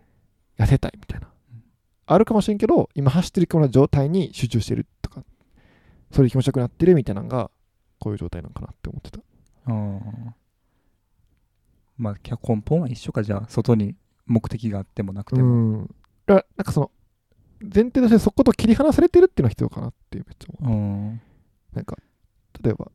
[0.59, 1.29] 痩せたいみたいな。
[1.53, 1.63] うん。
[2.07, 5.25] あるかもしれんけど、今走ってるような状態に集中してるとか、
[6.11, 7.51] それで気持ちよくなってるみたいなのが、
[7.99, 9.19] こういう状態なんかなって思ってた。
[9.19, 9.21] あ
[9.69, 10.35] あ
[11.97, 13.23] まあ根本は一緒か。
[13.23, 13.95] じゃあ外に
[14.27, 15.87] 目的があってもなくてうも、ん。
[16.27, 16.91] だからなんかその
[17.63, 20.75] 前提としてそこと切り離されてるっていうのが必要かなってめっちゃ思う。
[20.75, 20.77] う
[21.13, 21.21] ん。
[21.73, 21.97] なんか
[22.61, 22.91] 例えば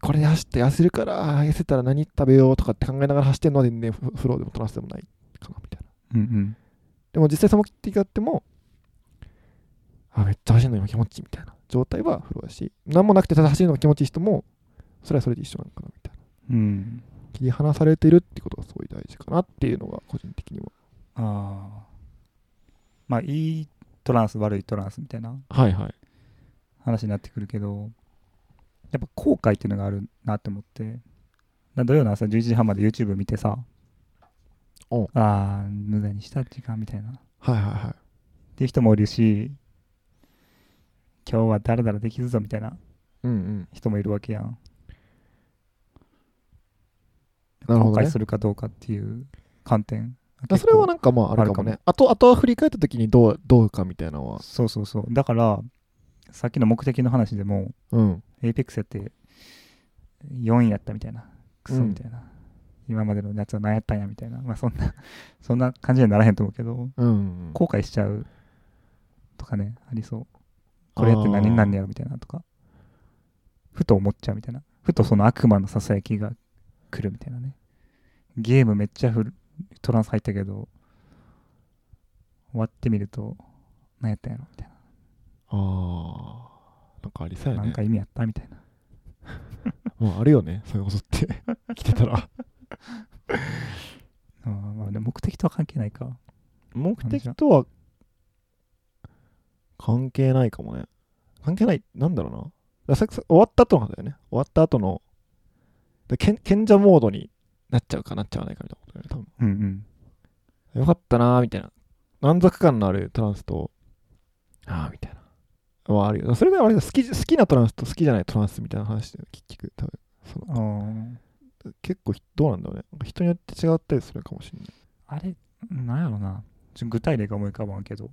[0.00, 5.06] これで走って痩せるから痩せたら何食べようとかって考えながら走ってるのは全然フフローでもトランスでもない
[5.38, 5.80] かなみたい
[6.14, 6.20] な。
[6.20, 6.56] うんうん。
[7.12, 8.42] でも実際その目的があっても
[10.12, 11.54] あめっちゃ走るの今気持ちいいみたいな。
[11.68, 14.44] 状態はフローだし何もなくてただ走るのが気持ちいい人も
[15.02, 16.14] それはそれで一緒なのかなみたい
[16.50, 16.56] な。
[16.56, 17.02] うん。
[17.32, 20.66] 切り離されてるってことがすごい大事かなっていうのが個人的には。
[21.16, 21.86] ああ
[23.08, 23.68] まあいい
[24.02, 25.94] トランス悪いトランスみたいなはいはい。
[26.84, 27.90] 話になってくるけど
[28.94, 31.00] やっぱ後悔っていうのがあるなって思って。
[31.74, 33.58] だ土曜の朝11時半まで YouTube 見てさ。
[34.90, 35.08] お。
[35.14, 37.10] ああ無駄にした時間みたいな。
[37.10, 38.56] っはいはいはい。
[38.56, 39.50] ていう人もいるし
[41.28, 42.76] 今日はダラダラできるぞみたいな
[43.24, 43.68] うんうん。
[43.72, 44.58] 人もいるわけやん。
[47.66, 48.06] 後なるほどね。
[48.06, 49.26] 悔するかどうかっていう
[49.64, 50.16] 観点。
[50.46, 51.78] だそれはなんかまああるかもね。
[51.84, 54.42] あとあとは振り返った時にどうどうかみたいなのは。
[54.42, 55.06] そうそうそう。
[55.10, 55.60] だから
[56.34, 58.22] さっきの目的の話でもうん。
[58.42, 59.12] Apex やって
[60.32, 61.24] 4位やったみたいな。
[61.62, 62.22] クソみたいな、
[62.88, 64.38] 今までのやつは何やったんやみたいな。
[64.42, 64.94] まあそんな
[65.40, 67.52] そんな感じにはならへんと思うけどうんうん。
[67.52, 68.26] 後悔しちゃう
[69.38, 70.38] とかねありそう。
[70.94, 72.44] これやって何になんねやろみたいなとか。
[73.72, 74.62] ふと思っちゃうみたいな。
[74.82, 76.34] ふとその悪魔のささやきが
[76.90, 77.56] 来るみたいなね。
[78.36, 79.34] ゲームめっちゃフル
[79.82, 80.68] トランス入ったけど
[82.50, 83.36] 終わってみると
[84.00, 84.73] 何やったんやろみたいな
[85.54, 86.48] あ
[86.98, 87.66] あなんかありそうやね。
[87.66, 88.56] なんか意味あったみたいな。
[89.98, 91.28] もうあるよねそういうことって。
[91.74, 92.28] 来てたら。
[94.46, 96.16] あーまあでも目的とは関係ないか。
[96.74, 97.66] 目的とは
[99.78, 100.86] 関係ないかもね。
[101.44, 102.52] 関係ないなんだろ
[102.86, 102.96] うな。
[102.96, 104.16] ささ終わった後の話だよね。
[104.30, 105.02] 終わった後の
[106.08, 107.30] で賢賢者モードに
[107.70, 109.86] なっちゃうかなっちゃわないかみたいなことだよねうんうん。
[110.72, 111.70] 多分よかったなーみたいな。
[112.20, 113.70] 満足感のあるトランスと
[114.66, 115.20] ああみたいな
[115.86, 116.34] はあるよ。
[116.34, 119.72] それであれだ好き好きなトランスと好きじゃないトランスみたいな話で結局。
[119.76, 119.92] 多分
[120.24, 121.16] その
[121.82, 122.84] 結構ひどうなんだろうね。
[123.04, 124.68] 人によって違ったりするかもしれない。
[125.06, 125.36] あれ
[125.70, 126.42] なんやろな。
[126.82, 128.10] 具体例が思い浮かばんけど。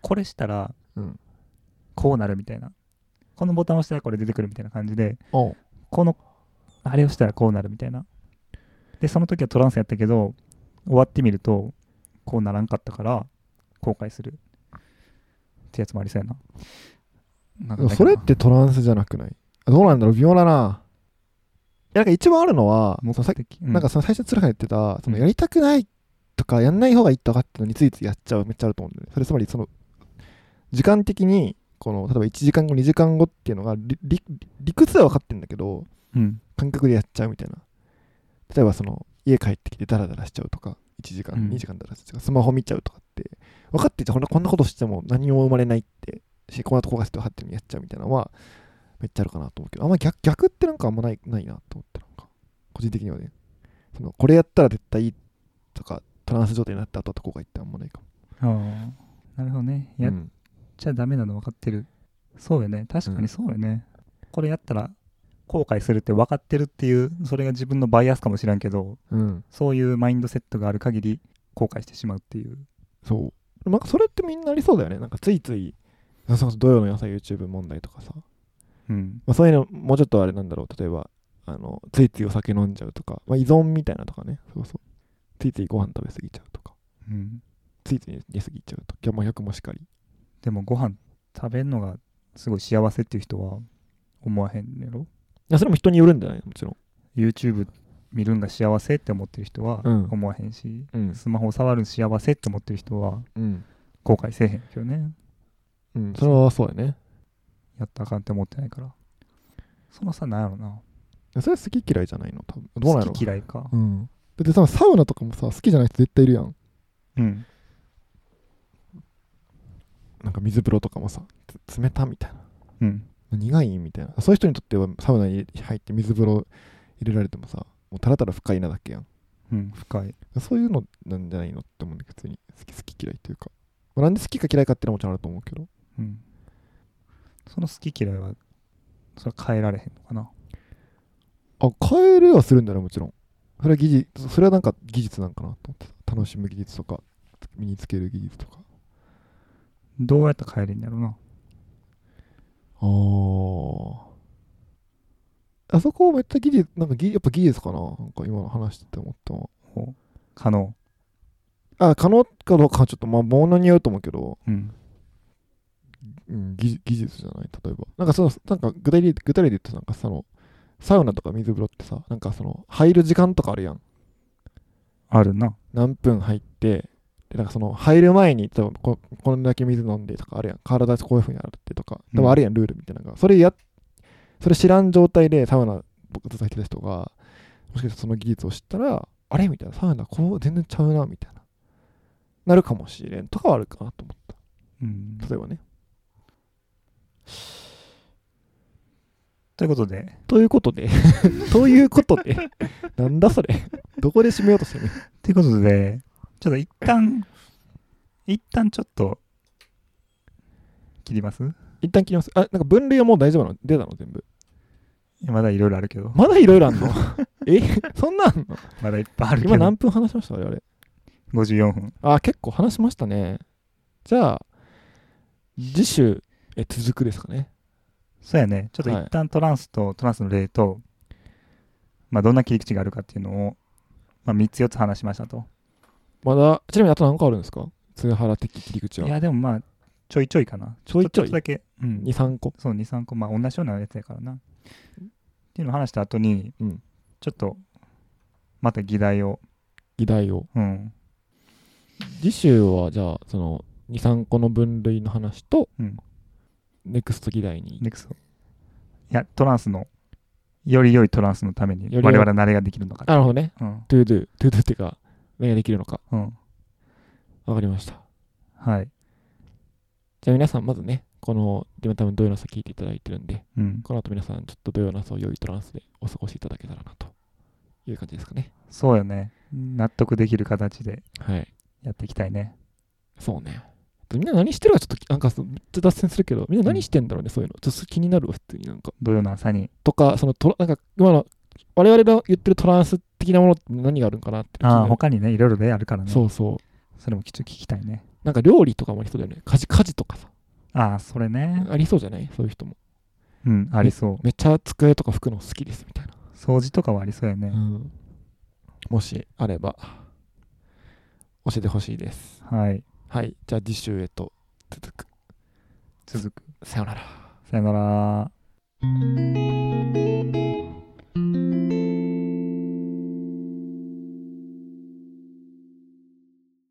[0.00, 1.18] これしたらうん。
[1.94, 2.72] こうなるみたいな。
[3.36, 5.54] このボタンを押したらこれ出てくるみたいな感じでこ
[5.92, 6.16] の
[6.82, 8.04] あれをしたらこうなるみたいな。
[9.00, 10.34] でその時はトランスやったけど
[10.84, 11.72] 終わってみると
[12.24, 13.26] こうならんかったから
[13.80, 14.40] 後悔する
[15.68, 16.28] ってやつもありそうや
[17.66, 17.76] な。
[17.76, 19.36] なんかそれってトランスじゃなくない？
[19.66, 20.14] あどうなんだろう？
[20.14, 20.82] 微妙だな。
[21.94, 25.22] いやなんか一番あるのは目そのさ的、なんかその最初鶴が言ってたそのうん。
[25.22, 25.86] やりたくない
[26.36, 29.12] とかやんない方がいいとかってのについついやっちゃうめっちゃあると思うんだよね。
[29.14, 29.68] それつまりその
[30.72, 34.22] 時間的にこの例えば1時間後2時間後っていうのが理理
[34.60, 36.40] 理屈では分かってるんだけどうん。
[36.56, 37.56] 感覚でやっちゃうみたいな。
[38.54, 41.50] 例えばその家帰ってきてダラダラしちゃうとか1時間、うん。
[41.50, 43.30] 2時間ダラダラしちゃうスマホ見ちゃうとかって
[43.72, 48.30] 分かっててこんなこんなことしても何も生まれないってしこの後焦がせて分かってやっちゃうみたいなのは
[49.00, 52.28] めっちゃあるかなと思うけどあんま逆逆ってなんかあんまないないなと思ってなんか
[52.72, 53.32] 個人的にはね。
[53.96, 55.14] そのこれやったら絶対いい
[55.74, 58.06] とかトランス状態になった後とこが言ってあんまないかも。
[58.40, 58.92] あ
[59.36, 59.94] あなるほどね。
[59.98, 60.32] やっうん
[60.76, 61.86] ちゃダメなの分かってる。
[62.38, 62.86] そうよね。
[62.88, 63.84] 確かにそうよね、
[64.30, 64.90] これやったら
[65.48, 69.44] 後悔するって分かってるっていうそれが自分のバイアスかもしらんけどうん。
[69.50, 71.20] そういうマインドセットがある限り
[71.54, 72.56] 後悔してしまうっていう。
[73.02, 73.32] そ
[73.66, 73.70] う。
[73.70, 74.98] なんかそれってみんなありそうだよね。
[74.98, 75.74] なんかついつい
[76.26, 78.12] それこそ土曜の朝 YouTube 問題とかさ。
[78.88, 79.22] うん。
[79.26, 80.80] まあ、そういうのもうちょっとあれなんだろう。
[80.80, 81.10] 例えば
[81.46, 84.38] あのついついお酒飲んじゃうとか、まあ、依存みたいなとかね。
[84.54, 84.80] そうそう。
[85.38, 86.74] ついついご飯食べ過ぎちゃうとか。
[87.10, 87.42] うん。
[87.84, 89.16] ついつい寝過ぎちゃうとか。
[89.16, 89.80] まあ100もしかり。
[90.42, 90.94] でもご飯
[91.34, 91.96] 食べるのが
[92.36, 93.58] すごい幸せっていう人は
[94.22, 95.00] 思わへんやろ？
[95.00, 95.06] い
[95.48, 96.76] やそれも人によるんじゃないもちろん。
[97.20, 97.66] YouTube
[98.12, 100.08] 見るんが幸せって思ってる人はうん。
[100.10, 101.14] 思わへんし、うん。
[101.14, 103.64] スマホ触るん幸せって思ってる人はうん、
[104.02, 105.10] 後悔せえへんけどね。
[105.94, 106.96] うん、それはそうやね。
[107.78, 108.92] やったらあかんって思ってないから。
[109.90, 110.80] その差なんやろな。
[111.40, 112.42] それは好き嫌いじゃないの？
[112.46, 112.70] 多分。
[112.76, 113.68] どうなんやろ好き嫌いか。
[113.72, 114.10] うん。
[114.36, 116.54] だってさサウナとかもさ好きじゃない人絶対いるやん。
[117.16, 117.46] うん。
[120.22, 121.22] なんか水風呂とかもさ
[121.66, 122.38] つ冷たみたいな。
[122.82, 123.06] うん
[123.36, 124.14] 苦いみたいな。
[124.20, 126.46] そういう人にとってはサウナに入って水風呂
[127.00, 129.06] 入れられてもさもうただただ不快なだけやん。
[129.52, 132.38] うん深いそういうのなんじゃないのって思うんだけど普通に。
[132.58, 133.50] 好き好き嫌いというか、
[133.94, 135.66] まあなんで好きか嫌いかっていうのはもちろんあると思うけど。
[135.98, 136.20] うん。
[137.46, 138.32] その好き嫌いは
[139.16, 140.28] それは変えられへんのかな？
[141.60, 143.14] あ変えるはするんだよもちろん。
[143.60, 146.14] それは技術それはなんか技術なんかなと思ってた。
[146.14, 147.00] 楽しむ技術とか
[147.56, 148.58] 身につける技術とか。
[149.98, 151.16] どうやって変えれんやろな？
[152.80, 154.08] あ
[155.70, 159.50] ああそこめっちゃ技術なんか技やっぱ技術かななんか今の話してて思ったの。
[160.34, 160.74] 可能。
[161.78, 164.74] あ可能かどうかはちょっとまあものによると思うけど、うん。
[166.30, 167.86] うん、技技術じゃない例えば。
[167.96, 170.24] なんかそのなんか具体的具体例で言うとなんかその
[170.80, 173.80] サウナとか水風呂ってさなんかその入る時間とかあるやん。
[175.10, 175.56] あるな。
[175.72, 176.88] 何分入って
[177.30, 180.60] でなんかその入る前に多分ここんだけ水飲んでとかあるやん。
[180.64, 182.00] 体こういうふうに洗ってとか。
[182.14, 183.52] 多分あるやんルールみたいなのが、それや
[184.40, 187.10] それ知らん状態でサウナ僕ずっと入ってた人が
[187.72, 189.48] もしかしたらその技術を知ったらあれ？
[189.48, 189.74] みたいな。
[189.74, 191.42] サウナこう全然ちゃうなみたいな。
[192.46, 194.16] なるかもしれんとかはあるかなと思っ
[194.82, 195.18] うん。
[195.20, 195.58] た例えばね。
[199.56, 200.88] ということで、ということで。
[201.52, 202.36] ということで。
[202.96, 203.48] なんだそれ。
[203.98, 204.88] どこで締めようとしてる
[205.20, 206.00] ということで、
[206.40, 207.24] ちょっと一旦、
[208.26, 209.18] 一旦ちょっと、
[211.04, 211.42] 切ります？
[211.80, 212.30] 一旦切ります。
[212.34, 213.56] あなんか分類はもう大丈夫なの？
[213.64, 214.24] 出たの全部。
[215.26, 216.88] まだいろいろあるけど、まだいろいろあんの？
[217.46, 217.60] え？
[217.96, 218.56] そんなんあんの？
[218.82, 219.54] まだいっぱいあるけど。
[219.54, 220.34] 今何、分話しました？
[220.34, 220.56] 我々
[221.32, 221.92] 54分。
[222.02, 223.38] あ結構話しましたね。
[224.04, 224.46] じゃあ
[225.58, 226.22] 次週
[226.56, 227.50] え続くですかね。
[228.20, 228.68] そうやね。
[228.72, 230.80] ちょっとはい一旦トランスとトランスの例と、
[232.10, 233.56] まあどんな切り口があるかっていうのを、
[234.24, 235.46] まあ3つ4つ話しましたと。
[236.24, 237.68] まだちなみにあと何個あるんですか？
[237.94, 239.62] 津原的切り口はいや、でもまあ、
[240.08, 240.76] ちょいちょいかな。
[240.84, 241.26] ちょいちょい？
[241.26, 242.02] っとだけ、うん。
[242.04, 242.54] 23個？
[242.58, 244.32] そう、2、3個、まあ同じようなやつやからな。
[244.32, 244.36] っ
[245.54, 246.82] ていうのを話した後に、うん
[247.20, 247.56] ちょっと、
[248.60, 249.40] また議題を、
[249.96, 250.92] 議題をうん。
[252.20, 255.96] 次週はじゃあその23個の分類の話と、うん
[256.86, 258.14] ネクスト議題にネクスト。
[258.14, 259.86] いや、トランスの、
[260.64, 263.04] より良いトランスのために、我々は何ができるのか。
[263.06, 263.78] なるほどねうん。
[263.88, 264.96] to do to do っていうか
[265.38, 266.36] 何ができるのかうん。
[267.46, 268.00] わかりました
[268.56, 268.88] はい。
[270.20, 273.80] じゃあ皆さんまずねこの今多分土曜の朝聞いていただいてるんでうん。
[273.82, 277.06] この後皆さんちょっと土曜の朝を良いトランスでお過ごしいただけたらなと
[277.86, 279.32] いう感じですかねそうよね。
[279.52, 281.48] 納得できる形ではい
[281.82, 282.56] やっていきたいね。
[283.18, 283.62] そうね
[284.14, 289.70] みんな何してるかちょっとなんかめっちゃ脱線するけどみんな何してんだろうね、そういうのちょっと気になるわ普通になんか土曜の朝に。
[289.84, 291.26] とかそのトラなんか今の
[291.76, 296.10] 我々が言ってるトランス的なものって何があるんかなってああ、る他にね、いろいろね、あるからね。
[296.10, 298.04] そうそうそれもきっと聞きたいね。
[298.24, 300.28] なんか料理とかもありそうだよね家事家事とかさ
[300.72, 301.66] ああ、それね。
[301.70, 302.28] ありそうじゃない？
[302.36, 302.76] そういう人も
[303.46, 304.18] うん、ありそう。
[304.22, 307.48] めっちゃ机とか拭くの好きですみたいな掃除とかはありそうやね。
[307.48, 307.90] うん
[308.90, 309.76] もしあれば
[311.44, 312.82] 教えてほしいですはい。
[313.08, 314.32] はいじゃあ次週へと
[314.70, 315.06] 続く
[316.06, 316.42] 続く。
[316.66, 317.00] さよなら
[317.50, 318.30] さよなら。